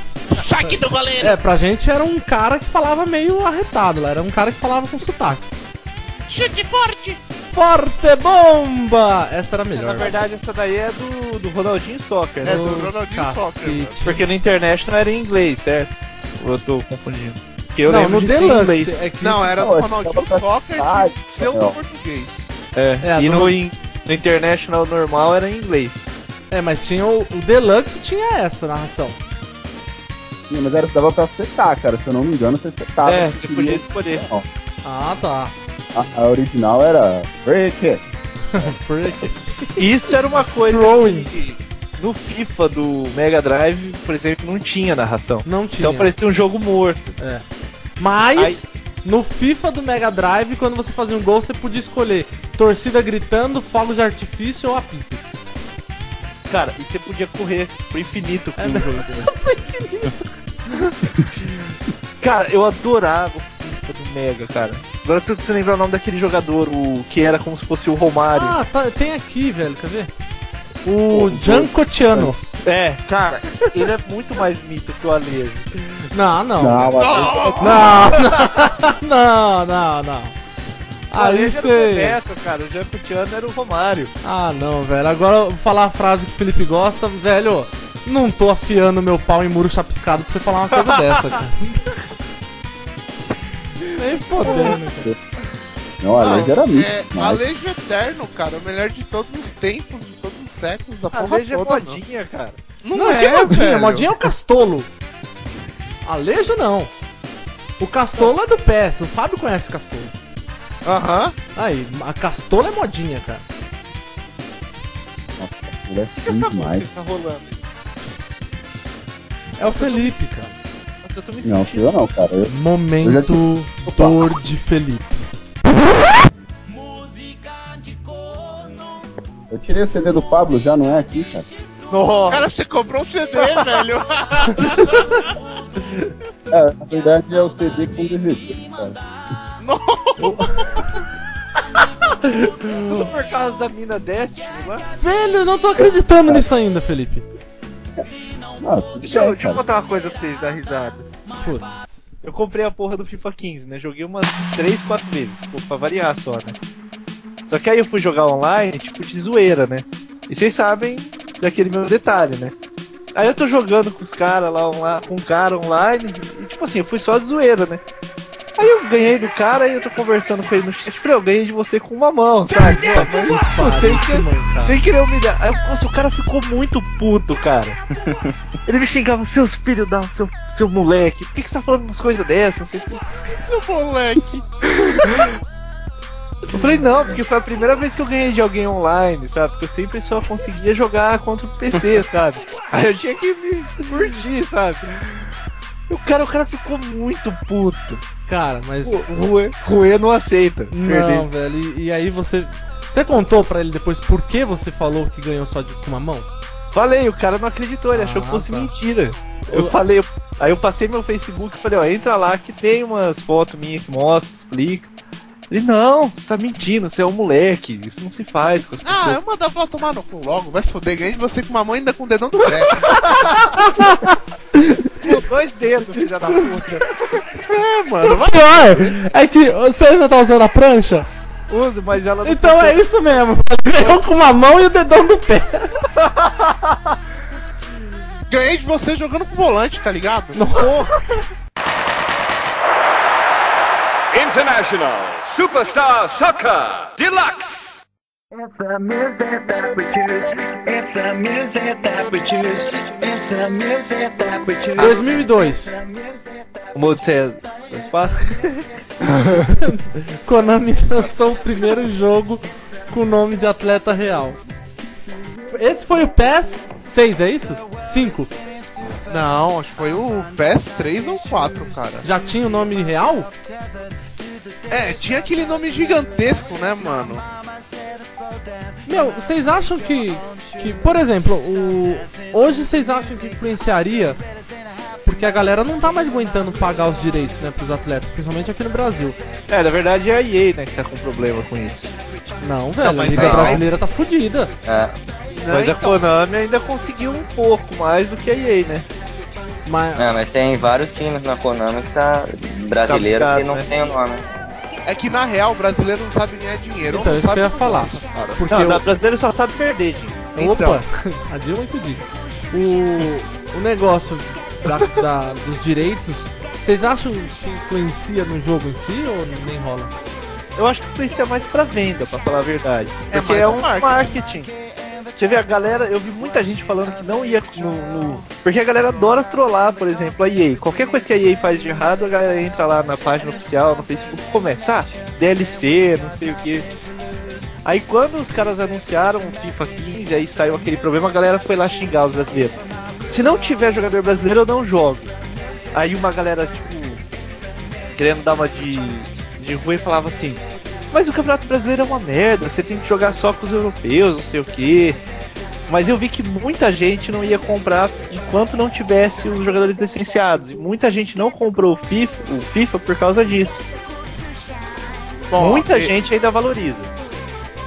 [0.46, 1.26] Saque do goleiro.
[1.26, 4.60] É, pra gente era um cara que falava meio arretado lá, era um cara que
[4.60, 5.42] falava com sotaque.
[6.28, 7.16] Chute forte.
[7.52, 9.28] Forte bomba!
[9.32, 9.86] Essa era a melhor.
[9.86, 12.52] Na verdade, essa daí é do, do Ronaldinho Soccer, né?
[12.52, 13.34] É do Ronaldinho Cacete.
[13.34, 13.68] Soccer.
[13.68, 13.88] mano.
[14.04, 15.94] Porque no internet não era em inglês, certo?
[16.44, 17.34] Eu tô confundindo?
[17.66, 18.62] Porque eu não, lembro no de Deluxe.
[18.62, 18.88] inglês.
[19.02, 20.76] É que Não, era que Ronaldinho Soccer
[21.12, 21.72] de seu não.
[21.72, 22.26] português.
[22.76, 23.70] É, É, e no- no, in-
[24.06, 25.90] no International normal era em inglês.
[26.52, 29.08] É, mas tinha o, o Deluxe tinha essa narração.
[30.48, 31.96] Sim, mas era, dava pra setar, cara.
[31.98, 33.12] Se eu não me engano, você setava.
[33.12, 34.20] é, se você podia escolher.
[34.84, 35.48] Ah, tá.
[35.96, 37.22] A, a original era.
[37.44, 37.98] Freak.
[39.76, 40.78] E isso era uma coisa
[41.30, 41.54] que
[42.02, 45.42] no FIFA do Mega Drive, por exemplo, não tinha narração.
[45.46, 45.80] Não tinha.
[45.80, 47.14] Então parecia um jogo morto.
[48.00, 48.58] Mas Aí-
[49.04, 52.26] no FIFA do Mega Drive, quando você fazia um gol, você podia escolher
[52.56, 55.16] torcida gritando, fogos de artifício ou apito.
[56.50, 58.98] Cara, e você podia correr pro infinito com É o jogo.
[58.98, 60.90] né?
[62.20, 64.72] cara, eu adorava o FIFA do Mega, cara.
[65.04, 67.88] Agora eu tô tentando lembrar o nome daquele jogador, o que era como se fosse
[67.90, 68.46] o Romário.
[68.46, 70.06] Ah, tá, tem aqui, velho, quer ver?
[70.86, 72.34] O Giancotiano.
[72.66, 73.40] É, cara,
[73.74, 75.52] ele é muito mais mito que o Alejo.
[76.14, 76.62] Não, não.
[76.62, 77.04] Não, mas
[79.00, 80.22] Não, não, não, não.
[80.22, 80.22] O
[81.12, 81.60] Aí o você.
[81.62, 84.08] Bebeto, cara, o Giancutiano era o Romário.
[84.24, 85.08] Ah, não, velho.
[85.08, 87.66] Agora eu vou falar a frase que o Felipe gosta, velho.
[88.06, 91.46] Não tô afiando meu pau em muro chapiscado pra você falar uma coisa dessa, cara.
[93.80, 95.16] Nem fodendo, cara.
[96.02, 96.88] não, a Alejo era mito.
[96.88, 98.56] é, mas- Alejo Eterno, cara.
[98.56, 101.56] O melhor de todos os tempos, de todos os séculos, a A porra Alejo é
[101.56, 101.70] toda.
[101.70, 101.90] mano.
[101.90, 102.54] modinha, cara.
[102.84, 103.66] Não, Não, é, que modinha?
[103.66, 103.80] velho.
[103.80, 104.84] Modinha é o Castolo.
[106.08, 106.86] Alejo não.
[107.80, 110.02] O Castolo é do PS, o Fábio conhece o Castolo.
[110.86, 111.32] Aham.
[111.56, 113.40] Aí, a Castolo é modinha, cara.
[115.38, 115.54] Nossa,
[115.90, 116.54] ele é O que, que é essa demais.
[116.82, 117.40] música que tá rolando?
[119.58, 120.59] É o Felipe, cara.
[121.10, 121.82] Nossa, eu tô me Não, sentindo.
[121.82, 122.34] eu não, cara.
[122.34, 124.04] Eu, Momento Opa.
[124.04, 125.02] dor de Felipe.
[129.50, 131.44] eu tirei o CD do Pablo, já não é aqui, cara.
[131.90, 132.36] Nossa.
[132.36, 133.32] Cara, você comprou um CD,
[133.64, 133.96] velho.
[136.52, 138.92] É, na verdade é o CD com DVD, cara.
[142.20, 144.94] Tudo por causa da mina Destiny lá.
[145.02, 147.20] Velho, eu não tô acreditando nisso ainda, Felipe.
[148.66, 150.96] Ah, Deixa, bem, deixa eu contar uma coisa pra vocês dar risada.
[151.44, 151.64] Putz.
[152.22, 153.78] Eu comprei a porra do FIFA 15, né?
[153.78, 156.52] Joguei umas 3, 4 vezes, pô, pra variar só, né?
[157.46, 159.78] Só que aí eu fui jogar online, tipo, de zoeira, né?
[160.28, 160.96] E vocês sabem
[161.40, 162.52] daquele meu detalhe, né?
[163.14, 166.04] Aí eu tô jogando com os caras lá, com um cara online,
[166.40, 167.80] e tipo assim, eu fui só de zoeira, né?
[168.90, 171.52] Ganhei do cara e eu tô conversando com ele no chat, falei, eu ganhei de
[171.52, 172.78] você com uma mão, sabe?
[173.56, 175.36] Pô, sem, querer, sem querer humilhar.
[175.40, 177.68] Aí, nossa, o cara ficou muito puto, cara.
[178.66, 181.84] Ele me xingava, seus filhos da, seu, seu moleque, por que, que você tá falando
[181.84, 182.72] umas coisas dessas?
[182.72, 182.98] Não sei.
[183.46, 184.42] Seu moleque.
[186.52, 189.52] Eu falei, não, porque foi a primeira vez que eu ganhei de alguém online, sabe?
[189.52, 192.38] Porque eu sempre só conseguia jogar contra o PC, sabe?
[192.72, 194.78] Aí eu tinha que me curtir, sabe?
[195.90, 197.98] E o cara, o cara ficou muito puto.
[198.28, 198.86] Cara, mas.
[198.86, 200.68] O Rue, Rue não aceita.
[200.72, 201.28] Não, perder.
[201.50, 201.78] velho.
[201.78, 202.46] E, e aí você.
[202.92, 206.20] Você contou pra ele depois por que você falou que ganhou só de uma mão?
[206.72, 208.58] Falei, o cara não acreditou, ele achou Ah, que fosse tá.
[208.58, 209.10] mentira.
[209.52, 210.04] Eu falei, eu-
[210.38, 213.82] aí eu passei meu Facebook e falei, ó, entra lá que tem umas fotos minhas
[213.82, 214.88] que mostra, explica.
[215.50, 218.82] Ele, não, você tá mentindo, você é um moleque, isso não se faz com as
[218.84, 219.16] Ah, pessoas.
[219.16, 220.50] eu mandava tomar no cu logo.
[220.52, 222.60] Vai se foder, ganhei de você com uma mão ainda com o dedão do pé.
[225.02, 226.78] Com dois dedos, filha da puta.
[227.48, 228.16] é, mano.
[228.16, 228.30] Vai.
[228.30, 231.04] Pior é que você ainda tá usando a prancha?
[231.50, 233.36] Uso, mas ela não Então é isso mesmo.
[233.64, 235.42] Ganhou com uma mão e o dedão do pé.
[238.30, 240.26] Ganhei de você jogando com volante, tá ligado?
[244.30, 244.92] International
[245.34, 247.44] Superstar Soccer Deluxe.
[248.30, 250.32] It's the music that we choose.
[250.66, 252.70] It's the music that we choose.
[253.02, 254.76] It's the music that we choose.
[254.76, 255.72] 2002.
[256.76, 257.34] O modo é
[257.72, 258.28] mais fácil?
[260.26, 262.38] Konami lançou o primeiro jogo
[262.94, 264.32] com o nome de atleta real.
[265.58, 267.56] Esse foi o PES 6, é isso?
[267.92, 268.28] 5.
[269.12, 272.00] Não, acho que foi o PS3 ou 4, cara.
[272.04, 273.28] Já tinha o nome real?
[274.70, 277.20] É, tinha aquele nome gigantesco, né, mano?
[278.86, 280.14] Meu, vocês acham que,
[280.62, 281.96] que por exemplo, o,
[282.32, 284.16] hoje vocês acham que influenciaria?
[285.04, 288.62] Porque a galera não tá mais aguentando pagar os direitos, né, pros atletas, principalmente aqui
[288.64, 289.14] no Brasil.
[289.48, 291.86] É, na verdade é a EA, né, que tá com problema com isso.
[292.46, 294.48] Não, velho, mas a Liga aí- Brasileira tá fudida.
[294.66, 294.88] É.
[295.46, 298.84] Não, Mas a então, Konami ainda conseguiu um pouco mais do que a EA, né?
[299.70, 302.26] Mas, É, mas tem vários times na Konami que tá
[302.68, 303.64] brasileiro Tá que não né?
[303.68, 304.14] tem o nome.
[304.86, 306.98] é que na real o brasileiro não sabe ganhar dinheiro.
[307.00, 307.80] Então, não isso sabe que eu ia falar.
[307.80, 308.32] passa, cara.
[308.36, 310.12] porque Não, o- brasileiro só sabe perder, gente.
[310.38, 310.72] Então.
[310.74, 310.82] Opa,
[311.32, 312.02] a Dilma que diga.
[312.52, 314.18] O, o negócio
[314.64, 316.16] da- da- dos direitos,
[316.64, 319.88] Vocês acham que influencia no jogo em si ou nem rola?
[320.58, 322.88] Eu acho que influencia mais pra venda, pra falar a verdade.
[323.12, 323.80] É Porque mais é um um marketing.
[323.86, 324.44] marketing.
[325.20, 328.58] Você vê a galera, eu vi muita gente falando que não ia no, no- Porque
[328.58, 330.56] a galera adora trollar, por exemplo, a EA.
[330.56, 333.76] Qualquer coisa que a EA faz de errado, a galera entra lá na página oficial,
[333.76, 334.84] no Facebook, começa, ah,
[335.18, 336.62] DLC, não sei o que.
[337.66, 341.54] Aí quando os caras anunciaram o FIFA 15, aí saiu aquele problema, a galera foi
[341.54, 342.56] lá xingar os brasileiros.
[343.10, 345.00] Se não tiver jogador brasileiro, eu não jogo.
[345.74, 346.96] Aí uma galera, tipo,
[347.98, 348.78] querendo dar uma de,
[349.40, 350.34] de ruim, falava assim:
[350.92, 354.16] Mas o Campeonato Brasileiro é uma merda, você tem que jogar só com os europeus,
[354.16, 354.94] não sei o que.
[355.70, 360.50] Mas eu vi que muita gente não ia comprar enquanto não tivesse os jogadores licenciados.
[360.50, 363.60] E muita gente não comprou o FIFA, o FIFA por causa disso.
[365.30, 366.90] Bom, muita e- gente ainda valoriza.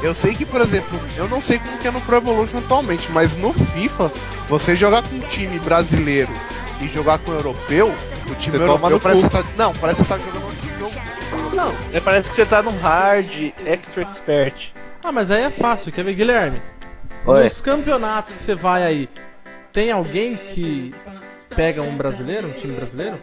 [0.02, 3.10] Eu sei que, por exemplo, eu não sei como que é no Pro Evolution atualmente,
[3.10, 4.12] mas no FIFA,
[4.50, 6.34] você jogar com um time brasileiro
[6.82, 7.88] e jogar com um europeu,
[8.30, 10.44] o time Você europeu parece que tá, Não, parece que tá jogando
[10.90, 11.56] jogo.
[11.56, 14.74] Não, é, parece que você tá num hard extra expert.
[15.04, 16.62] Ah, mas aí é fácil, quer ver, Guilherme?
[17.26, 17.44] Oi.
[17.44, 19.10] Nos campeonatos que você vai aí,
[19.72, 20.94] tem alguém que
[21.56, 23.18] pega um brasileiro, um time brasileiro?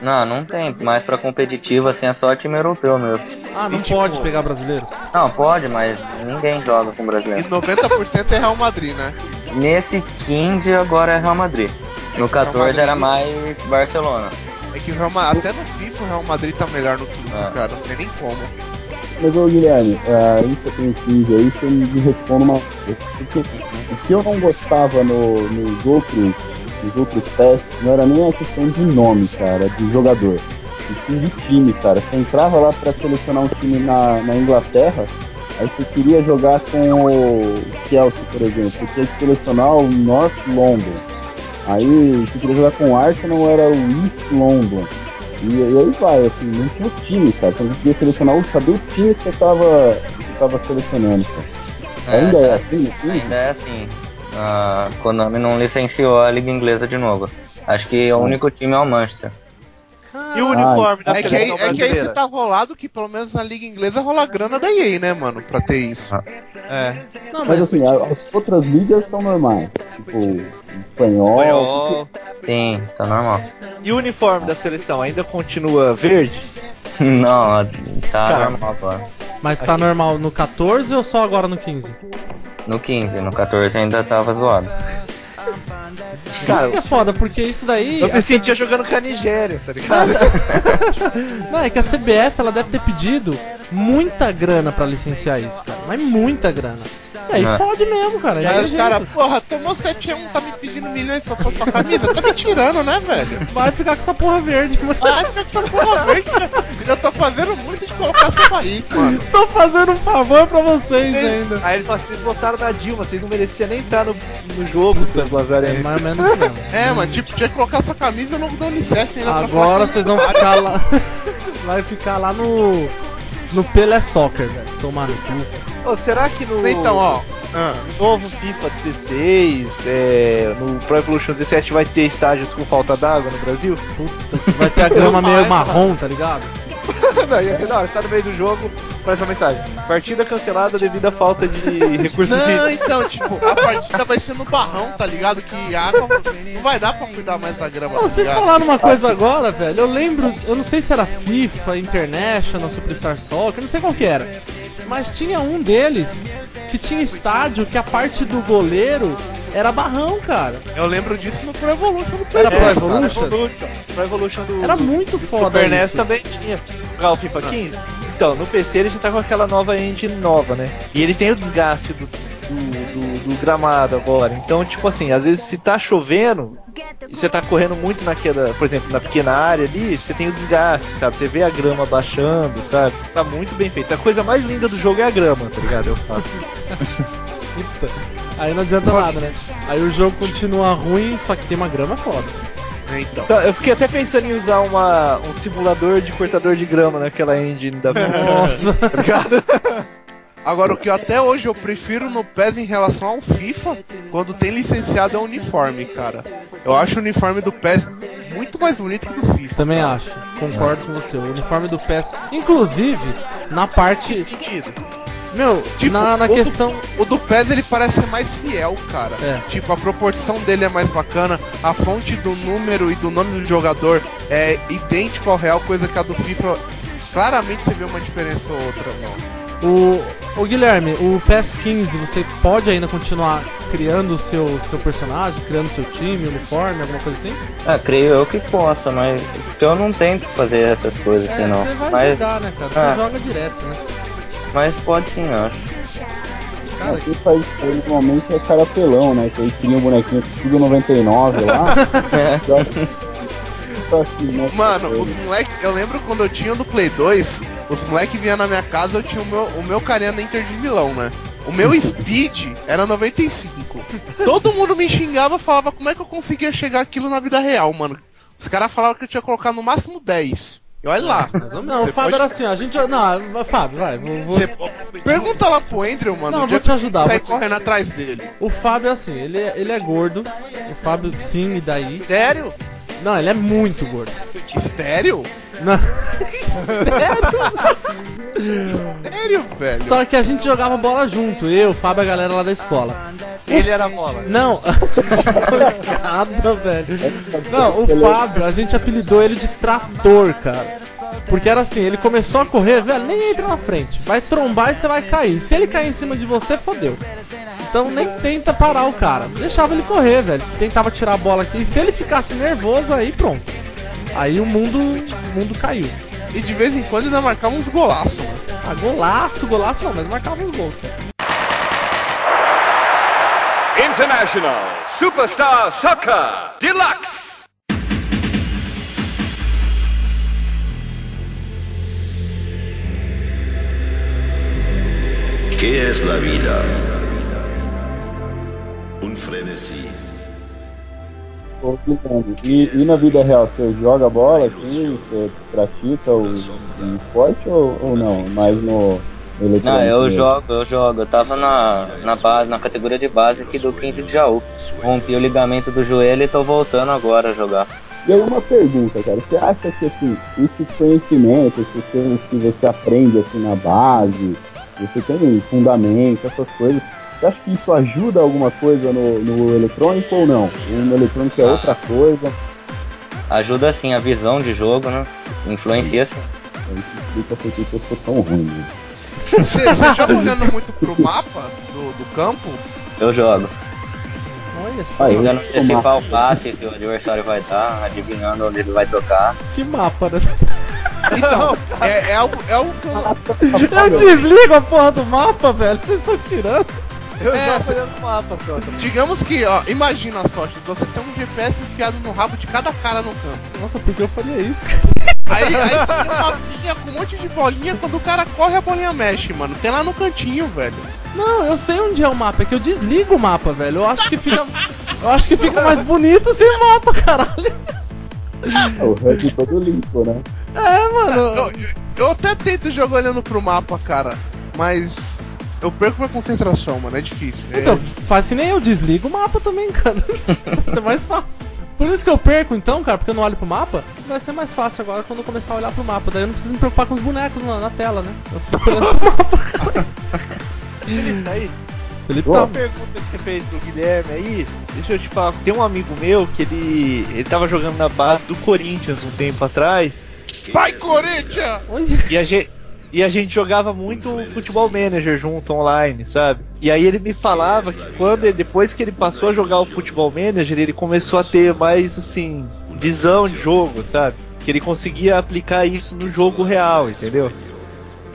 [0.00, 0.74] Não, não tem.
[0.80, 3.24] Mais pra competitivo, assim, é só time europeu mesmo.
[3.54, 4.86] Ah, não E, tipo, pode pegar brasileiro?
[5.12, 7.48] Não, pode, mas ninguém joga com E brasileiro.
[7.48, 9.12] 90% é Real Madrid, né?
[9.54, 11.70] Nesse 15 agora é Real Madrid.
[12.16, 14.30] No 14 era mais Barcelona.
[14.74, 17.28] É que o Real Ma- até no FIFA o Real Madrid tá melhor no 15,
[17.34, 17.50] Ah.
[17.54, 17.72] cara.
[17.72, 18.36] Não tem nem como.
[19.20, 22.98] Mas ô Guilherme, é, aí você tem 15 aí, você me responde uma coisa.
[23.90, 26.34] O que eu não gostava no, nos outros
[26.84, 30.38] nos outros testes não era nem a questão de nome, cara, de jogador.
[30.88, 32.00] E sim de time, cara.
[32.00, 35.04] Você entrava lá pra selecionar um time na, na Inglaterra,
[35.58, 38.70] aí você queria jogar com o Chelsea, por exemplo.
[38.70, 40.92] Você tinha que selecionar o North London.
[41.68, 44.84] Aí você queria jogar com o Arsenal, era o East London.
[45.42, 47.52] E, e aí vai, assim, não tinha o time, cara.
[47.52, 52.18] Você não conseguia selecionar o saber o time que você tava, que tava selecionando, cara.
[52.18, 53.10] Ainda é assim, assim?
[53.10, 53.88] Ainda é assim.
[54.34, 57.28] A Konami não licenciou a Liga Inglesa de novo.
[57.66, 59.30] Acho que o único time é o Manchester.
[60.36, 62.04] E o uniforme da É que, aí, seleção é que aí brasileira?
[62.06, 65.42] você tá rolado que pelo menos na Liga Inglesa rola grana da EA, né, mano?
[65.42, 66.14] Pra ter isso.
[66.70, 67.02] É.
[67.32, 69.70] Não, Mas mas assim, as outras ligas são normais.
[69.96, 71.40] Tipo, espanhol.
[71.42, 72.08] Espanhol.
[72.44, 73.40] Sim, tá normal.
[73.82, 76.40] E o uniforme da seleção ainda continua verde?
[77.00, 77.64] Não,
[78.10, 78.50] tá Cara.
[78.50, 79.06] normal agora.
[79.40, 81.94] Mas tá normal no 14 ou só agora no 15?
[82.66, 84.68] No 15, no 14 ainda tava zoado.
[86.46, 88.00] Cara, isso que é foda, porque isso daí.
[88.00, 90.10] Eu me sentia jogando com a Nigéria, tá ligado?
[91.50, 93.38] Não, é que a CBF ela deve ter pedido
[93.70, 95.78] muita grana pra licenciar isso, cara.
[95.86, 96.78] Mas muita grana.
[97.30, 97.58] E aí É.
[97.58, 98.40] pode mesmo, cara.
[98.40, 101.22] E aí aí é os caras, porra, tomou 7 a 1, tá me pedindo milhões
[101.22, 102.14] pra pôr sua camisa?
[102.14, 103.46] Tá me tirando, né, velho?
[103.52, 104.98] Vai ficar com essa porra verde, mano.
[105.02, 106.50] Ah, fica com essa porra verde, né?
[106.86, 109.20] Eu tô fazendo muito de colocar essa país, mano.
[109.30, 111.60] Tô fazendo um favor pra vocês ainda.
[111.62, 114.16] Aí eles falam assim, vocês votaram na Dilma, vocês não mereciam nem entrar no,
[114.56, 115.72] no jogo, seus É Lazaré.
[115.82, 116.56] mais ou menos mesmo.
[116.72, 120.06] É, mano, tipo, tinha que colocar sua camisa no da Unicef ainda pra Agora vocês
[120.06, 120.80] vão ficar lá.
[121.66, 122.88] Vai ficar lá no.
[123.52, 124.66] No Pelé Soccer, velho.
[124.80, 125.90] Tomar no cu.
[125.90, 127.22] Ô, será que no Então, ó.
[127.54, 133.30] ah, novo FIFA 16, é, no Pro Evolution 17 vai ter estágios com falta d'água
[133.30, 133.76] no Brasil?
[133.96, 136.42] Puta, que vai ter a grama meio marrom, tá ligado?
[137.28, 138.70] não, ia ser da hora, você tá no meio do jogo,
[139.04, 139.62] faz uma mensagem.
[139.86, 142.84] Partida cancelada devido à falta de recursos Não, hídricos.
[142.86, 145.42] então, tipo, a partida vai ser no barrão, tá ligado?
[145.42, 146.08] Que água
[146.54, 149.50] não vai dar pra cuidar mais da grama, Ô, tá vocês falaram uma coisa agora,
[149.50, 149.80] velho.
[149.80, 154.04] Eu lembro, eu não sei se era FIFA, International, Superstar Soccer, não sei qual que
[154.04, 154.42] era.
[154.86, 156.08] Mas tinha um deles
[156.70, 159.16] que tinha estádio que a parte do goleiro
[159.54, 160.60] era barrão, cara.
[160.76, 162.86] Eu lembro disso no Pro Evolution do Play Era Pro 10, cara.
[162.86, 163.24] Evolution?
[163.26, 163.66] Evolution.
[163.94, 166.58] Pro Evolution do, Era muito do foda Super NES também tinha.
[166.96, 167.78] Jogar o FIFA 15?
[168.16, 170.68] Então, no PC ele já tá com aquela nova engine nova, né?
[170.92, 174.34] E ele tem o desgaste do, do, do- do gramado agora.
[174.44, 176.58] Então, tipo assim, às vezes se tá chovendo
[177.08, 180.32] e você tá correndo muito naquela, por exemplo, na pequena área ali, você tem o
[180.32, 181.16] desgaste, sabe?
[181.16, 182.94] Você vê a grama baixando, sabe?
[183.14, 183.92] Tá muito bem feito.
[183.94, 185.88] A coisa mais linda do jogo é a grama, tá ligado?
[185.88, 186.22] Eu falo.
[187.54, 187.88] Puta.
[188.38, 189.32] Aí não adianta nada, né?
[189.66, 192.26] Aí o jogo continua ruim, só que tem uma grama foda.
[192.96, 193.24] Então.
[193.24, 197.36] Então, eu fiquei até pensando em usar uma, um simulador de cortador de grama naquela
[197.38, 198.72] engine da Nossa.
[198.88, 199.44] tá ligado?
[200.44, 203.76] Agora, o que até hoje eu prefiro no PES em relação ao FIFA,
[204.10, 206.24] quando tem licenciado é o uniforme, cara.
[206.64, 207.90] Eu acho o uniforme do PES
[208.38, 209.54] muito mais bonito que do FIFA.
[209.54, 210.10] Também acho.
[210.40, 211.16] Concordo com você.
[211.16, 213.14] O uniforme do PES, inclusive,
[213.50, 214.72] na parte sentido.
[215.34, 216.74] Meu, Tipo, na, na o do- questão.
[216.98, 219.14] O do PES ele parece ser mais fiel, cara.
[219.22, 219.40] É.
[219.48, 223.44] Tipo, a proporção dele é mais bacana, a fonte do número e do nome do
[223.46, 226.58] jogador é idêntico ao real, coisa que a do FIFA
[227.12, 229.37] claramente você vê uma diferença ou outra, não.
[229.62, 230.00] O,
[230.40, 235.84] o Guilherme, o PS15, você pode ainda continuar criando o seu, seu personagem, criando seu
[235.84, 237.34] time, uniforme, alguma coisa assim?
[237.66, 241.62] Ah, creio eu que possa, mas porque eu não tento fazer essas coisas assim, não.
[241.64, 242.70] você vai Mas, jogar, né, cara?
[242.70, 242.94] Você Ah.
[242.96, 243.76] joga direto, né?
[244.54, 245.56] mas pode sim, eu acho.
[246.78, 247.42] Cara, Quem faz
[247.88, 249.28] normalmente é cara pelão, né?
[249.34, 251.74] Que aí cria um bonequinho tudo 99 lá.
[252.46, 253.07] Só
[254.54, 258.46] Mano, os moleque, eu lembro quando eu tinha do Play 2, os moleque vinham na
[258.46, 261.10] minha casa, eu tinha o meu, o meu carinha na Inter de Milão, né?
[261.46, 263.80] O meu speed era 95.
[264.24, 267.72] Todo mundo me xingava, falava como é que eu conseguia chegar aquilo na vida real,
[267.72, 267.98] mano.
[268.38, 270.60] Os caras falavam que eu tinha que colocar no máximo 10.
[270.84, 271.30] E olha lá.
[271.64, 272.76] Não, o Fábio pode- era assim, ó, a gente.
[272.78, 273.98] Não, Fábio, vai.
[273.98, 274.46] Vou, vou- Você
[275.02, 276.38] pergunta lá pro Andrew, mano.
[276.38, 278.22] Não, vou te ajudar, Sai vou te- correndo atrás dele.
[278.38, 280.20] O Fábio é assim, ele, é- ele é gordo.
[280.70, 281.98] O Fábio, sim, e daí?
[281.98, 282.52] Sério?
[283.02, 284.12] Não, ele é muito gordo.
[284.54, 285.24] Estéreo?
[285.62, 285.78] Não.
[289.10, 289.82] Sério, velho?
[289.82, 292.52] Só que a gente jogava bola junto, eu, o Fábio e a galera lá da
[292.52, 293.12] escola.
[293.46, 294.22] Ele era bola.
[294.26, 294.60] Não,
[296.02, 296.98] nada, velho.
[297.50, 300.78] Não, o Fábio, a gente apelidou ele de trator, cara.
[301.26, 304.00] Porque era assim, ele começou a correr, velho, nem entra na frente.
[304.04, 305.40] Vai trombar e você vai cair.
[305.40, 306.96] Se ele cair em cima de você, fodeu.
[307.68, 309.28] Então nem tenta parar o cara.
[309.28, 310.42] Deixava ele correr, velho.
[310.58, 311.62] Tentava tirar a bola aqui.
[311.62, 313.42] E se ele ficasse nervoso, aí pronto.
[314.14, 315.88] Aí o mundo, o mundo caiu.
[316.34, 318.38] E de vez em quando ainda marcava uns golaços, mano.
[318.66, 320.74] Ah, golaço, golaço não, mas marcava os gols.
[320.80, 321.08] cara.
[323.78, 324.56] International
[324.98, 327.27] Superstar Soccer Deluxe.
[335.58, 336.62] ¿Qué es la vida?
[339.02, 339.88] Un frenesí.
[342.44, 344.96] E, e na vida real, você joga bola assim?
[345.10, 348.24] Você pratica o, o esporte ou, ou não?
[348.28, 349.00] Mais no,
[349.40, 349.64] no eletrônico?
[349.64, 350.16] Não, eu mesmo?
[350.16, 351.02] jogo, eu jogo.
[351.02, 354.40] Eu tava na, na base, na categoria de base aqui do 15 de Jaú.
[354.80, 357.66] Rompi o ligamento do joelho e tô voltando agora a jogar.
[358.06, 359.18] E aí uma pergunta, cara.
[359.18, 364.36] Você acha que assim, esse conhecimento, esse coisas que você aprende assim na base,
[364.86, 366.82] você tem fundamento, essas coisas,
[367.18, 370.50] você acha que isso ajuda alguma coisa no, no eletrônico ou não?
[370.68, 371.48] No eletrônico é Ah.
[371.52, 372.32] outra coisa.
[373.30, 375.04] Ajuda sim a visão de jogo, né?
[375.46, 376.20] Influencia sim.
[376.76, 378.44] Isso explica por que eu sou tão ruim.
[378.44, 378.64] né?
[379.38, 382.48] Você, você joga olhando muito pro mapa do, do campo?
[383.00, 383.48] Eu jogo.
[384.64, 388.72] Olha só, Ah, eu antecipar o passe que o adversário vai dar, adivinhando onde ele
[388.72, 389.36] vai tocar.
[389.54, 390.20] que mapa, né?
[391.18, 395.78] Então, é, é algo, é algo que eu, Eu desligo a porra do mapa, velho.
[395.80, 396.66] Vocês estão tirando.
[397.20, 398.58] Eu É, jogo cê- olhando o mapa só.
[398.78, 402.72] Digamos que, ó, imagina a sorte, você tem um GPS enfiado no rabo de cada
[402.74, 403.38] cara no campo.
[403.60, 404.60] Nossa, por que eu faria isso,
[405.30, 408.54] Aí, aí você tem uma pinha com um monte de bolinha, quando o cara corre
[408.56, 409.54] a bolinha mexe, mano.
[409.60, 410.74] Tem lá no cantinho, velho.
[411.16, 413.78] Não, eu sei onde é o mapa, é que eu desligo o mapa, velho.
[413.78, 414.46] Eu acho que fica.
[415.02, 417.52] Eu acho que fica mais bonito sem mapa, caralho.
[418.78, 420.20] É o HUD todo limpo, né?
[420.54, 421.12] É, mano.
[421.12, 421.52] Eu,
[421.96, 424.18] eu até tento jogar olhando pro mapa, cara,
[424.56, 424.96] mas
[425.60, 426.96] eu perco minha concentração, mano.
[426.96, 427.44] É difícil.
[427.52, 430.02] É- Então, faz que nem eu, desligo o mapa também, cara.
[430.44, 431.46] Vai ser mais fácil.
[431.76, 433.84] Por isso que eu perco então, cara, porque eu não olho pro mapa.
[434.08, 436.10] Vai ser mais fácil agora quando eu começar a olhar pro mapa.
[436.10, 438.12] Daí eu não preciso me preocupar com os bonecos na, na tela, né?
[438.32, 439.86] Eu fico olhando pro mapa, cara.
[440.84, 441.50] Felipe, tá aí?
[442.08, 442.46] Felipe Uma tá.
[442.46, 446.26] pergunta que você fez pro Guilherme aí, deixa eu te falar, tem um amigo meu
[446.26, 449.92] que ele, ele tava jogando na base do Corinthians um tempo atrás,
[450.52, 451.62] Vai, Corinthians!
[452.10, 452.50] E a gente,
[452.92, 456.44] e a gente jogava muito futebol manager junto online, sabe?
[456.60, 459.66] E aí ele me falava que quando ele- depois que ele passou a jogar o
[459.66, 462.48] futebol manager, ele começou a ter mais assim,
[462.80, 464.16] visão de jogo, sabe?
[464.42, 467.30] Que ele conseguia aplicar isso no jogo real, entendeu?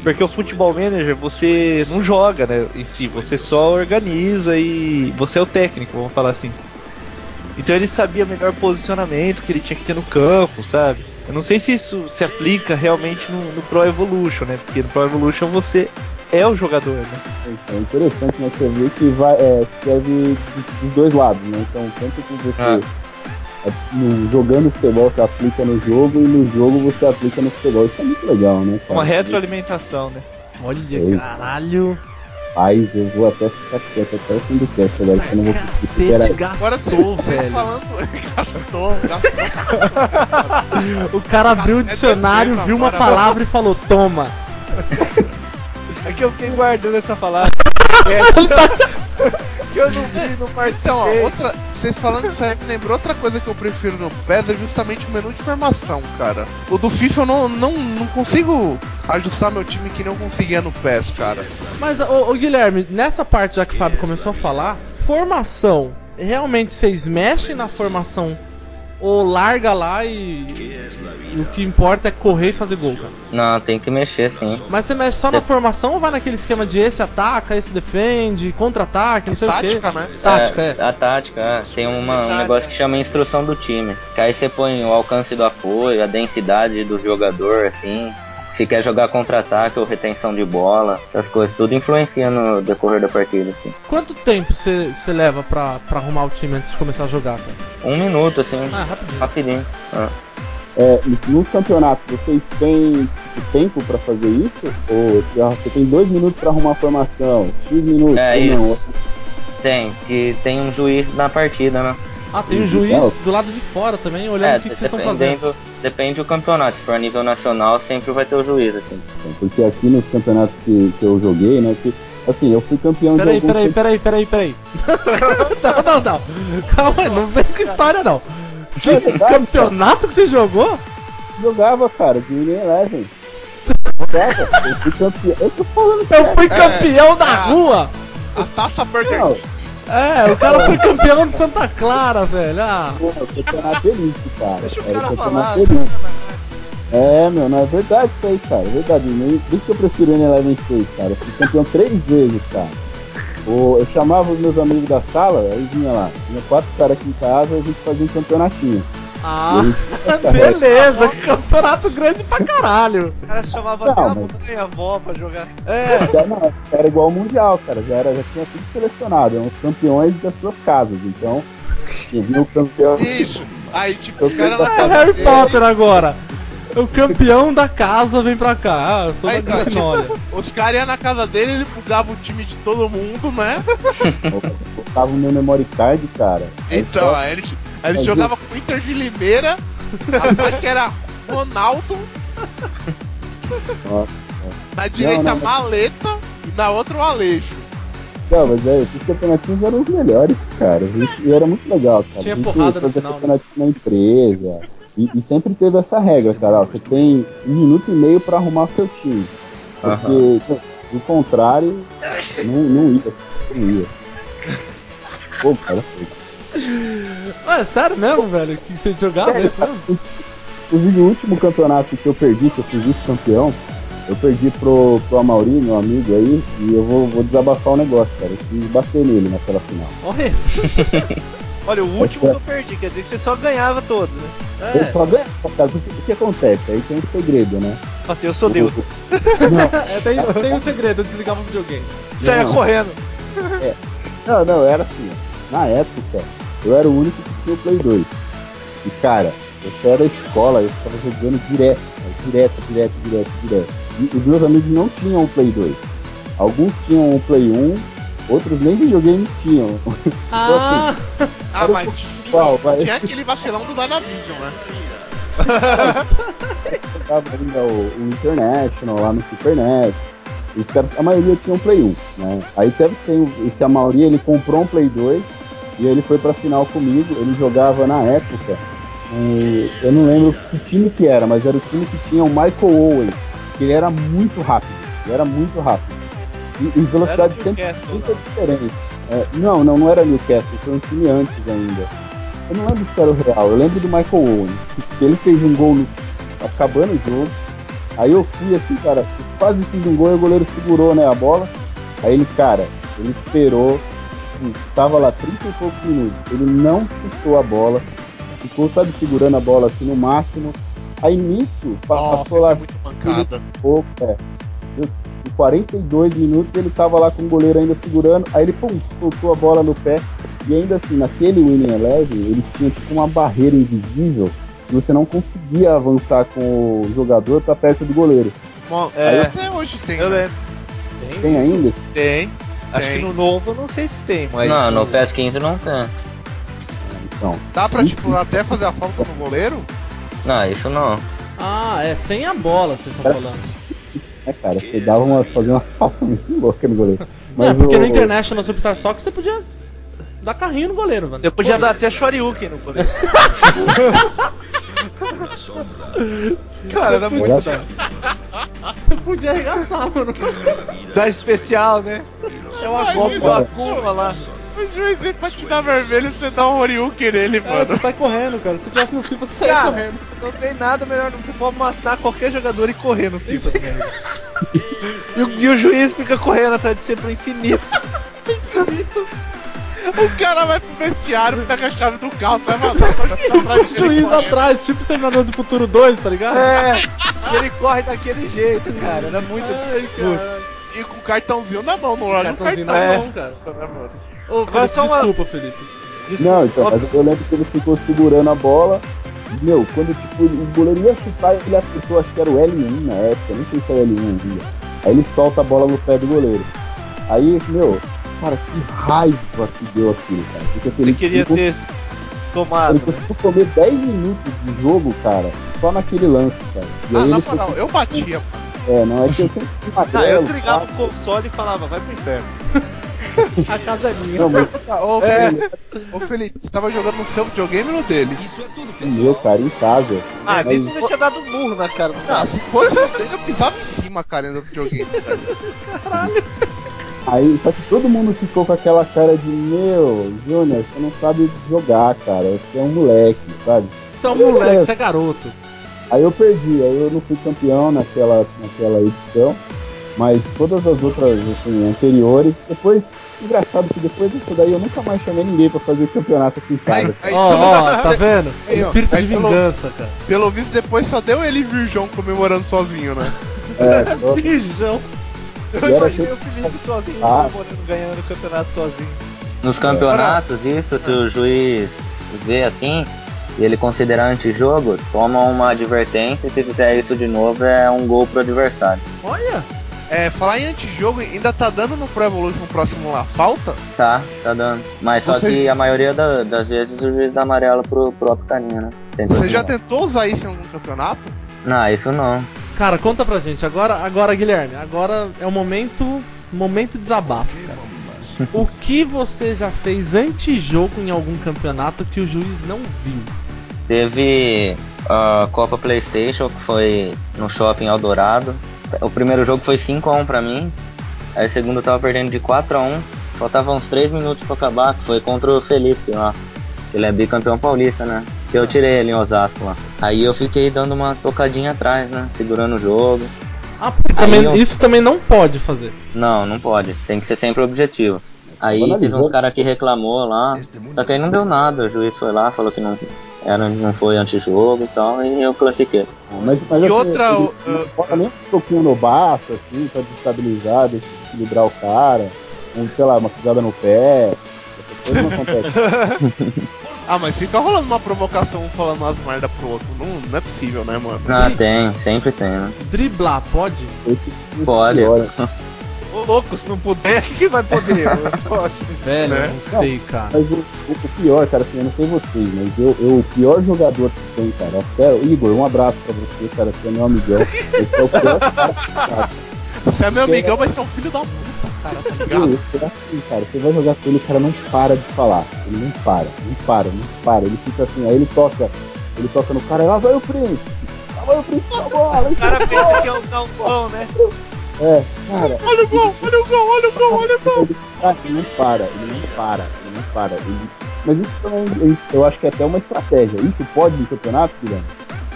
[0.03, 5.39] Porque o futebol manager você não joga, né, em si, você só organiza e você
[5.39, 6.51] é o técnico, vamos falar assim.
[7.57, 11.05] Então ele sabia melhor posicionamento que ele tinha que ter no campo, sabe?
[11.27, 14.59] Eu não sei se isso se aplica realmente no, no Pro Evolution, né?
[14.65, 15.89] Porque no Pro Evolution você
[16.31, 17.19] é o jogador, né?
[17.47, 18.51] Então, é interessante, né?
[18.57, 20.35] Você vê que vai, é, serve
[20.81, 21.65] dos- dois lados, né?
[21.69, 22.79] Então, tanto que você, Ah.
[23.65, 27.85] é, no- jogando futebol, você aplica no jogo, e no jogo você aplica no futebol.
[27.85, 28.79] Isso é muito legal, né?
[28.87, 28.99] cara?
[28.99, 30.21] Uma retroalimentação, né?
[30.63, 31.17] Olha, Ei.
[31.17, 31.97] caralho.
[32.55, 35.45] Mas eu vou até ficar quieto até o fim do cast agora, que eu não
[35.45, 36.31] vou conseguir superar.
[36.31, 37.51] Agora gastou, vocês velho.
[37.51, 37.83] falando.
[38.35, 39.31] gastou, gastou.
[41.17, 44.27] O cara abriu o dicionário, viu uma palavra e falou: Toma.
[46.05, 47.51] É É que eu fiquei guardando essa palavra.
[49.73, 51.55] que eu não vi no Então, ó, outra.
[51.73, 55.05] Vocês falando isso aí me lembrou outra coisa que eu prefiro no PES é justamente
[55.07, 56.47] o menu de formação, cara.
[56.69, 60.71] O do FIFA eu não, não, não consigo ajustar meu time que não conseguia no
[60.71, 61.45] PES, cara.
[61.79, 66.73] Mas, ô, ô, Guilherme, nessa parte já que o Fábio começou a falar, formação, realmente
[66.73, 68.37] vocês mexem na formação
[69.03, 70.47] ou larga lá e,
[71.33, 73.09] e o que importa é correr e fazer gol, cara?
[73.33, 74.61] Não, tem que mexer sim.
[74.69, 78.53] Mas você mexe só na formação ou vai naquele esquema de esse ataca, esse defende,
[78.53, 79.99] contra-ataque, não sei Tática, o quê?
[79.99, 80.09] né?
[80.21, 80.75] Tática, é.
[80.79, 81.63] A tática, é.
[81.75, 83.93] tem uma, um negócio que chama instrução do time.
[84.15, 88.09] Que aí você põe o alcance do apoio, a densidade do jogador, assim.
[88.55, 93.07] Se quer jogar contra-ataque ou retenção de bola, essas coisas, tudo influencia no decorrer da
[93.07, 93.73] partida, assim.
[93.87, 97.55] Quanto tempo você leva pra, pra arrumar o time antes de começar a jogar, cara?
[97.83, 99.19] Um minuto, assim, Ah, rapidinho.
[99.19, 99.65] rapidinho.
[99.93, 100.09] Ah.
[100.75, 103.07] É, nos campeonatos, vocês têm
[103.51, 104.73] tempo pra fazer isso?
[104.89, 107.51] Ou ah, você tem dois minutos pra arrumar a formação?
[107.67, 108.17] X minutos?
[108.17, 108.77] É, ou não?
[109.61, 111.95] Tem, que tem um juiz na partida, né?
[112.33, 113.01] Ah, tem um Legal.
[113.01, 115.55] juiz do lado de fora também, olhando É, o que, que vocês estão fazendo.
[115.83, 116.77] depende do campeonato.
[116.77, 118.99] Se for a nível nacional, sempre vai ter o juiz, assim.
[119.39, 121.75] Porque aqui nos campeonatos que, que eu joguei, né?
[121.83, 121.93] Que,
[122.27, 124.55] assim, eu fui campeão Peraí, de alguns peraí, peraí, peraí, peraí.
[125.63, 126.21] não, não, não.
[126.75, 128.21] Calma aí, não vem com história não.
[128.81, 130.77] Que É verdade, campeonato que você jogou?
[131.41, 133.05] jogava, cara, de Winning Eleven.
[133.99, 135.35] Jogava, eu fui campeão.
[135.39, 136.33] Eu tô falando Eu sério.
[136.35, 137.51] fui campeão da é.
[137.53, 137.89] rua.
[138.35, 139.41] A taça Burger King.
[139.87, 142.61] É, o cara foi campeão de Santa Clara, velho.
[142.61, 144.61] Ah, pô, campeonato elite, cara.
[144.61, 145.57] Deixa o Era cara falar.
[145.57, 145.73] elite.
[146.91, 148.61] É, meu, não é verdade isso aí, cara.
[148.61, 149.03] É verdade.
[149.49, 151.09] Por isso que eu prefiro o N11 6, cara.
[151.09, 152.67] Eu fui campeão três vezes, cara.
[153.45, 156.09] O- eu chamava os meus amigos da sala, aí vinha lá.
[156.27, 158.83] Tinha quatro caras aqui em casa e a gente fazia um campeonatinho.
[159.23, 159.61] Ah
[160.31, 161.07] beleza.
[161.25, 163.13] Campeonato grande pra caralho.
[163.23, 164.17] O cara chamava Não, até a mas-
[164.47, 165.47] mãe, a avó pra jogar.
[165.65, 165.99] É.
[166.11, 167.81] Já, não, era igual ao Mundial, cara.
[167.83, 169.35] Já, era, já tinha tudo selecionado.
[169.35, 170.97] Eram os campeões das suas casas.
[171.05, 171.43] Então,
[172.09, 172.95] tinha vinha o campeão.
[172.95, 173.43] Isso.
[173.71, 176.15] Aí, tipo, os caras na É casa Harry dele- Potter agora.
[176.75, 178.73] O campeão da casa vem pra cá.
[179.03, 180.07] Ah, eu sou Aí, da cara, Grifinória.
[180.31, 183.63] Os caras iam na casa dele, ele bugava o time de todo mundo, né?
[184.75, 186.47] Botava o meu memory card, cara.
[186.71, 187.43] Aí Então, só- aí ele,
[187.89, 189.57] ele Mas jogava com o Inter de Limeira,
[190.11, 190.91] rapaz que era
[191.29, 191.97] Ronaldo,
[193.89, 194.11] Nossa.
[194.75, 195.41] na direita não, não.
[195.43, 196.17] Maleta
[196.47, 197.55] e na outra o Aleixo.
[198.31, 200.83] Não, mas é, esses campeonatinhos eram os melhores, cara.
[200.85, 202.21] A gente- E era muito legal, cara.
[202.21, 203.19] Tinha a gente porrada no fazia final, né?
[203.19, 204.61] campeonatinho na empresa.
[204.97, 206.61] E, e sempre teve essa regra, cara.
[206.61, 209.25] ó, você tem um minuto e meio pra arrumar o seu time.
[209.81, 210.57] Porque, pô,
[210.91, 211.83] do contrário,
[212.45, 213.13] não, não ia.
[213.53, 213.85] Não ia.
[215.41, 216.07] Pô, cara, foi.
[217.47, 218.57] Ah, é sério mesmo, velho?
[218.57, 219.99] Que você jogava isso mesmo?
[220.67, 223.53] Inclusive, o último campeonato que eu perdi, que eu fui vice-campeão,
[224.07, 228.11] eu perdi pro, pro Amauri, meu amigo aí, e eu vou, vou desabafar o negócio,
[228.19, 228.31] cara.
[228.31, 229.87] Eu quis bater nele naquela final.
[230.03, 231.21] Olha isso.
[231.65, 234.23] Olha, o último que eu perdi, quer dizer que você só ganhava todos, né?
[234.75, 236.71] Eu É, só ganhava, O que acontece?
[236.71, 237.77] Aí tem um segredo, né?
[238.07, 238.73] Assim, eu sou Deus.
[239.09, 241.85] Não, é tem, tem um segredo, eu desligava o videogame.
[242.19, 242.89] Saia correndo.
[244.27, 245.11] não, não, era assim.
[245.51, 246.19] Na época,
[246.65, 248.05] eu era o único que tinha o Play 2.
[248.85, 249.33] E, cara,
[249.63, 251.79] eu saía da escola, eu ficava jogando direto,
[252.25, 253.73] direto, direto, direto, direto.
[253.99, 255.75] E os meus amigos não tinham o Play 2.
[256.37, 257.75] Alguns tinham o Play 1,
[258.29, 259.79] outros nem videogame tinham.
[260.31, 260.95] Ah,
[261.53, 262.77] Ah, Era mas o tinha, qual, vai?
[262.77, 264.51] tinha aquele vacilão do Danavision, né?
[267.07, 269.93] jogava ainda o, o International lá no Super NES.
[270.55, 270.65] E
[270.99, 272.41] a maioria tinha um Play 1, né?
[272.57, 275.23] Aí teve que ter esse a maioria, ele comprou um Play 2
[275.79, 277.15] e ele foi pra final comigo.
[277.17, 278.57] Ele jogava na época,
[279.81, 282.53] eu não lembro que time que era, mas era o time que tinha o Michael
[282.61, 283.09] Owen,
[283.57, 284.73] que ele era muito rápido,
[285.05, 285.93] ele era muito rápido.
[286.61, 288.73] E, e velocidade sempre muito diferente.
[289.11, 291.87] É, não, não, não era Newcastle, foi um time antes ainda.
[292.49, 294.49] Eu não lembro se era o Real, eu lembro do Michael Owen,
[294.97, 295.87] que ele fez um gol no,
[296.43, 297.29] acabando o jogo.
[297.97, 299.05] Aí eu fui assim, cara,
[299.37, 301.47] quase fiz um gol e o goleiro segurou, né, a bola.
[302.03, 302.65] Aí ele, cara,
[302.97, 303.79] ele esperou,
[304.35, 306.17] assim, tava lá 30 e poucos minutos.
[306.31, 307.81] Ele não chutou a bola,
[308.41, 310.53] ficou, sabe, segurando a bola assim no máximo.
[311.01, 313.41] Aí nisso, Nossa, passou isso lá é muito mancada.
[313.61, 314.15] pouco, é.
[315.25, 318.69] Em 42 minutos ele tava lá com o goleiro ainda segurando, aí ele pum,
[318.99, 319.99] soltou a bola no pé.
[320.47, 324.29] E ainda assim, naquele Winning Eleven, ele tinha tipo uma barreira invisível
[324.67, 328.31] que você não conseguia avançar com o jogador pra perto do goleiro.
[328.69, 329.21] Mo- É.
[329.21, 329.99] Até hoje tem.
[329.99, 330.17] Eu né?
[330.23, 330.33] lembro.
[331.11, 331.73] Tem, Tem ainda?
[331.93, 332.29] Tem.
[332.73, 332.97] Acho Tem.
[332.99, 334.49] que no novo eu não sei se tem, mas.
[334.49, 335.85] Não, no PES 15 não tem.
[337.17, 337.39] Então.
[337.53, 339.63] Dá pra, tipo, até fazer a falta no goleiro?
[340.25, 340.97] Não, isso não.
[341.37, 343.35] ah, é sem a bola, vocês estão falando.
[344.25, 344.59] né, cara?
[344.59, 347.07] Você dava uma, fazia uma falta muito louca no goleiro.
[347.37, 349.41] Não, é porque o- no International Superstar Soccer você podia
[350.23, 351.23] dar carrinho no goleiro, mano.
[351.23, 352.89] Eu podia dar até Shoryuken no goleiro.
[356.71, 357.59] Cara, era muito da
[358.73, 360.13] Você podia arregaçar, mano.
[360.93, 362.03] Da especial, né?
[362.61, 363.31] É uma meu do.
[363.31, 364.13] Akuma lá.
[364.55, 367.65] O juiz pra te dar vermelho você dá um Oriuken nele, É, mano.
[367.65, 368.59] você sai correndo, cara.
[368.59, 369.99] Se tivesse no FIFA, você saia Cara, correndo.
[370.21, 371.19] não tem nada melhor, não.
[371.19, 373.49] você pode matar qualquer jogador e correr no FIFA.
[373.51, 373.73] também.
[375.17, 377.63] e, o, e o juiz fica correndo atrás de você pro infinito.
[379.89, 382.93] O cara vai pro vestiário, pega a chave do carro, vai matar
[383.43, 386.37] pra O juiz atrás, tipo Exterminador do Futuro 2, tá ligado?
[386.37, 386.81] É,
[387.35, 389.07] ele corre daquele jeito, cara.
[389.07, 389.45] Era muito.
[389.71, 390.39] Ai, cara.
[390.75, 392.91] E com o cartãozinho na mão, não olha o Cartãozinho cartão.
[392.91, 393.35] na mão, cara.
[394.29, 395.57] Ô, Agora Felipe, só uma- desculpa, Felipe.
[396.19, 398.81] Não, então, mas eu lembro que ele ficou segurando a bola.
[399.41, 402.93] Meu, quando tipo, o goleiro ia chutar, ele apertou, acho que era o L1 na
[402.93, 404.43] época, não sei se era o L1 ainda.
[404.85, 406.45] Aí ele solta a bola no pé do goleiro.
[407.09, 407.79] Aí, meu,
[408.23, 410.45] cara, que raiva que deu aquilo, cara.
[410.53, 411.55] Porque Ele queria ficou- ter
[412.33, 412.75] tomado.
[412.77, 412.93] Ele né?
[413.07, 416.65] conseguiu comer 10 minutos de jogo, cara, só naquele lance, cara.
[416.91, 418.21] E Ah, aí na ele moral, eu batia.
[418.67, 420.73] É, não, é que eu sempre fui Ah, eu magrelo, desligava tá?
[420.73, 422.25] o console e falava, vai pro inferno.
[423.47, 424.19] A casa é minha.
[424.21, 425.29] Não, mas Tá, Ô, É.
[425.29, 425.49] Felipe,
[425.91, 428.17] ô Felipe, você tava jogando no seu videogame ou no dele?
[428.81, 430.01] o meu, cara, em casa.
[430.25, 432.25] Ah, Mas- nisso já tinha dado um murro na cara do Ah, cara.
[432.25, 434.85] se fosse no dele, eu pisava em cima, cara, do videogame.
[434.85, 435.19] velho.
[437.05, 441.29] Aí, só que todo mundo ficou com aquela cara de, meu, Júnior, você não sabe
[441.49, 443.67] jogar, cara, você é um moleque, sabe?
[443.99, 445.27] Você é um moleque, você é garoto.
[445.91, 449.35] Aí eu perdi, aí eu não fui campeão naquela, naquela edição,
[449.97, 452.81] mas todas as outras, assim, anteriores, depois,
[453.21, 456.57] engraçado que depois disso daí eu nunca mais chamei ninguém pra fazer campeonato aqui em
[456.57, 456.95] casa.
[457.11, 458.33] Ó, pelo, ó, tá vendo?
[458.47, 459.89] Aí, ó, Espírito aí de pelo- vingança, cara.
[460.07, 463.11] pelo visto, depois só deu ele e Virgão comemorando sozinho, né?
[463.59, 464.79] É, Bijão.
[465.53, 467.29] Eu E imaginei que- o Felipe sozinho, Ah.
[467.67, 468.89] ganhando o campeonato sozinho.
[469.43, 471.69] Nos campeonatos, isso, se o juiz
[472.25, 472.85] vê assim
[473.37, 477.85] e ele considerar antijogo, toma uma advertência e se fizer isso de novo é um
[477.85, 478.81] gol pro adversário.
[479.03, 479.43] Olha.
[479.89, 483.53] É, falar em antijogo, ainda tá dando no Pro Evolution próximo lá falta?
[483.77, 484.63] Tá, tá dando.
[484.81, 488.25] Mas só Você- que a maioria da- das vezes o juiz dá amarelo pro próprio
[488.25, 488.69] carinha, né?
[488.97, 491.07] Tem Você já tentou usar isso em algum campeonato?
[491.45, 492.23] Não, isso não.
[492.57, 493.45] Cara, conta pra gente.
[493.45, 496.01] Agora, agora Guilherme, agora é o momento.
[496.31, 497.73] Momento desabafo, cara.
[498.31, 503.01] O que você já fez antijogo em algum campeonato que o juiz não viu?
[503.67, 504.55] Teve
[504.87, 508.35] a Copa Playstation, que foi no shopping Eldorado.
[508.81, 510.51] O primeiro jogo foi 5x1 pra mim.
[511.15, 512.79] Aí o segundo eu tava perdendo de 4x1.
[513.17, 516.13] Faltavam uns 3 minutos pra acabar, que foi contra o Felipe lá.
[516.73, 518.03] Ele é bicampeão paulista, né?
[518.33, 519.55] Que eu tirei ele em Osasco lá.
[519.79, 522.09] Aí eu fiquei dando uma tocadinha atrás, né?
[522.17, 523.05] Segurando o jogo.
[523.61, 525.71] Ah, porque também- eu- isso também não pode fazer.
[525.93, 526.73] Não, não pode.
[526.87, 528.01] Tem que ser sempre objetivo.
[528.41, 528.79] Aí Analisou.
[528.79, 530.33] teve uns caras que reclamou lá.
[530.73, 531.65] Só que aí não deu nada.
[531.65, 532.75] O juiz foi lá, falou que não,
[533.23, 535.85] era, não foi antijogo e tal, e eu classifiquei.
[536.23, 537.29] Mas, mas E assim, outra, ele
[537.85, 542.07] uh, nem um pouquinho no baço, assim, pra destabilizar, deixa equilibrar o cara,
[542.57, 544.09] um, sei lá, uma pisada no pé,
[544.57, 546.43] essas coisas não acontecem.
[546.87, 549.67] Ah, mas fica rolando uma provocação um falando umas merda pro outro.
[549.79, 550.99] Não, não é possível, né, mano?
[551.07, 552.51] Ah, tem, sempre tem, né?
[552.69, 553.55] Driblar, pode?
[554.45, 554.81] Pode.
[555.93, 557.87] Ô louco, se não puder, o que, vai poder?
[558.83, 559.33] Velho, Né?
[559.51, 560.09] não sei, cara.
[560.11, 563.43] Mas o, o- pior, cara, assim, eu não sei vocês, mas eu, eu- o pior
[563.43, 566.85] jogador que tem, cara, até o Igor, um abraço pra você, cara, você é meu
[566.85, 567.21] amigão.
[567.21, 569.09] Esse é o pior cara que tá.
[569.65, 572.39] Você é meu amigão, mas você é um filho da puta, cara, tá ligado?
[572.53, 575.25] É assim, cara, você vai jogar com ele, o cara não para de falar.
[575.47, 577.25] Ele não para, não para, não para.
[577.25, 578.49] Ele fica assim, aí ele toca,
[578.97, 580.51] ele toca no cara, lá vai o príncipe,
[580.97, 583.87] lá vai o príncipe da bola, O cara pensa que é o galpão, né?
[584.61, 587.43] É, cara, Olha o gol, olha o gol, olha o gol, olha o gol.
[587.43, 590.13] ele, cara, ele não para, ele não para, ele não para.
[590.15, 590.49] Ele...
[590.85, 593.17] Mas isso também, eu- acho que é até uma estratégia.
[593.21, 594.65] Isso pode no campeonato, Guilherme?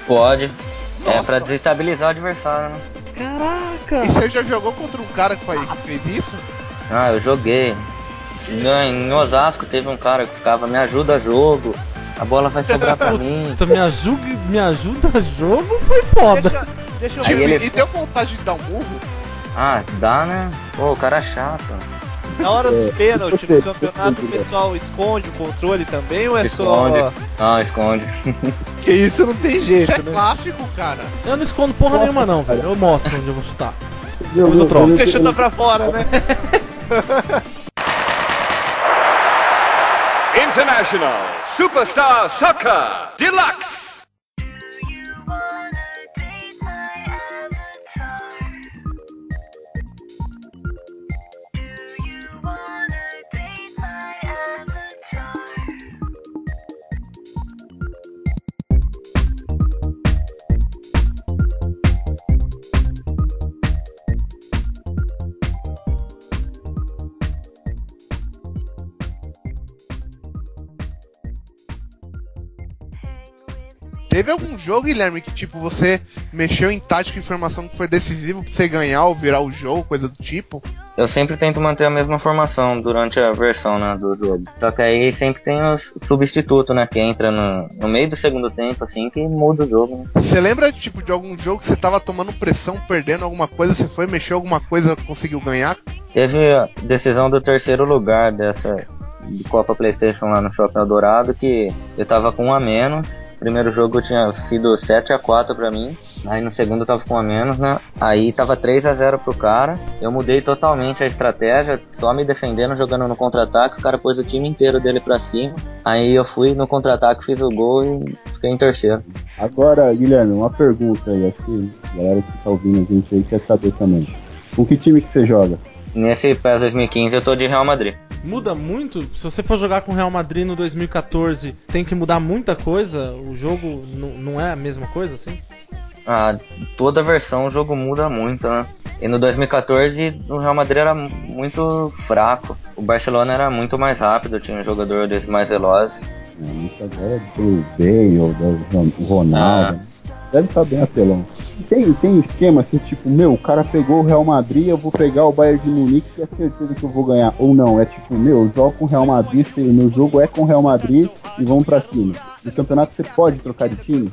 [0.07, 0.51] Pode.
[1.05, 1.23] É Nossa.
[1.23, 2.81] pra desestabilizar o adversário, né?
[3.18, 4.05] Caraca!
[4.05, 5.45] E você já jogou contra um cara que
[5.86, 6.36] fez isso?
[6.89, 7.76] Ah, eu joguei.
[8.49, 11.76] Em Osasco teve um cara que ficava, me ajuda jogo,
[12.18, 13.55] a bola vai sobrar pra mim.
[13.68, 16.41] Me ajuda, me ajuda jogo foi foda.
[16.49, 16.68] Deixa,
[16.99, 18.99] deixa eu Aí Tipo, ele- e deu vontade de dar um murro?
[19.55, 20.51] Ah, dá, né?
[20.76, 21.63] Pô, o cara é chato.
[22.39, 26.45] Na hora do É, pênalti, no campeonato, o pessoal esconde o controle também ou é
[26.45, 26.99] Esconde.
[26.99, 27.11] só.
[27.39, 28.03] Não, esconde.
[28.81, 30.11] Que isso não tem Isso jeito, é né?
[30.13, 30.99] clássico, cara.
[31.25, 32.61] Eu não escondo porra nenhuma não, velho.
[32.63, 33.73] Eu mostro onde eu vou chutar.
[34.33, 34.88] Eu, eu troco.
[34.88, 36.05] Você chuta pra fora, né?
[40.35, 41.19] International
[41.57, 43.86] Superstar Soccer Deluxe.
[74.09, 76.01] Teve algum jogo, Guilherme, que tipo, você
[76.31, 79.83] mexeu em tática e informação que foi decisivo pra você ganhar ou virar o jogo,
[79.83, 80.61] coisa do tipo?
[80.97, 84.45] Eu sempre tento manter a mesma formação durante a versão né, do jogo.
[84.59, 85.77] Só que aí sempre tem o
[86.07, 86.87] substituto, né?
[86.87, 89.97] Que entra no, no meio do segundo tempo, assim, que muda o jogo.
[89.97, 90.05] Né?
[90.15, 93.87] Você lembra tipo, de algum jogo que você tava tomando pressão, perdendo alguma coisa, você
[93.87, 95.77] foi mexer alguma coisa conseguiu ganhar?
[96.11, 98.87] Teve a decisão do terceiro lugar dessa
[99.29, 103.07] de Copa Playstation lá no Shopping Eldorado que eu tava com um a menos.
[103.47, 105.97] Primeiro jogo tinha sido 7 a 4 pra mim.
[106.25, 107.79] Aí no segundo tava com a menos, né?
[107.97, 109.79] Aí tava 3 a 0 pro cara.
[110.01, 113.79] Eu mudei totalmente a estratégia, só me defendendo, jogando no contra-ataque.
[113.79, 115.55] O cara pôs o time inteiro dele pra cima.
[115.85, 119.01] Aí eu fui no contra-ataque, fiz o gol e fiquei em terceiro.
[119.37, 121.27] Agora, Guilherme, uma pergunta aí.
[121.27, 124.13] Acho que a galera que tá ouvindo a gente aí quer saber também.
[124.57, 125.57] Com que time que você joga?
[125.93, 127.95] Nesse PES 2015 eu tô de Real Madrid.
[128.23, 129.03] Muda muito?
[129.15, 133.13] Se você for jogar com o Real Madrid no 2014, tem que mudar muita coisa?
[133.13, 135.39] O jogo não é a mesma coisa, assim?
[136.05, 136.38] Ah,
[136.77, 138.65] toda versão o jogo muda muito, né?
[139.01, 142.57] E no 2014 o Real Madrid era muito fraco.
[142.75, 146.09] O Barcelona era muito mais rápido, tinha jogadores mais velozes.
[146.39, 149.79] É, Isso agora é do Bale, do Ronaldo.
[150.31, 151.25] Deve estar bem apelão.
[151.69, 155.25] Tem, tem esquema assim, tipo, meu, o cara pegou o Real Madrid, eu vou pegar
[155.25, 157.33] o Bayern de Munique e é certeza que eu vou ganhar.
[157.39, 160.27] Ou não, é tipo, meu, eu jogo com o Real Madrid, se- meu jogo é
[160.27, 161.09] com o Real Madrid
[161.39, 162.13] e vamos pra cima.
[162.43, 164.11] No campeonato você pode trocar de time?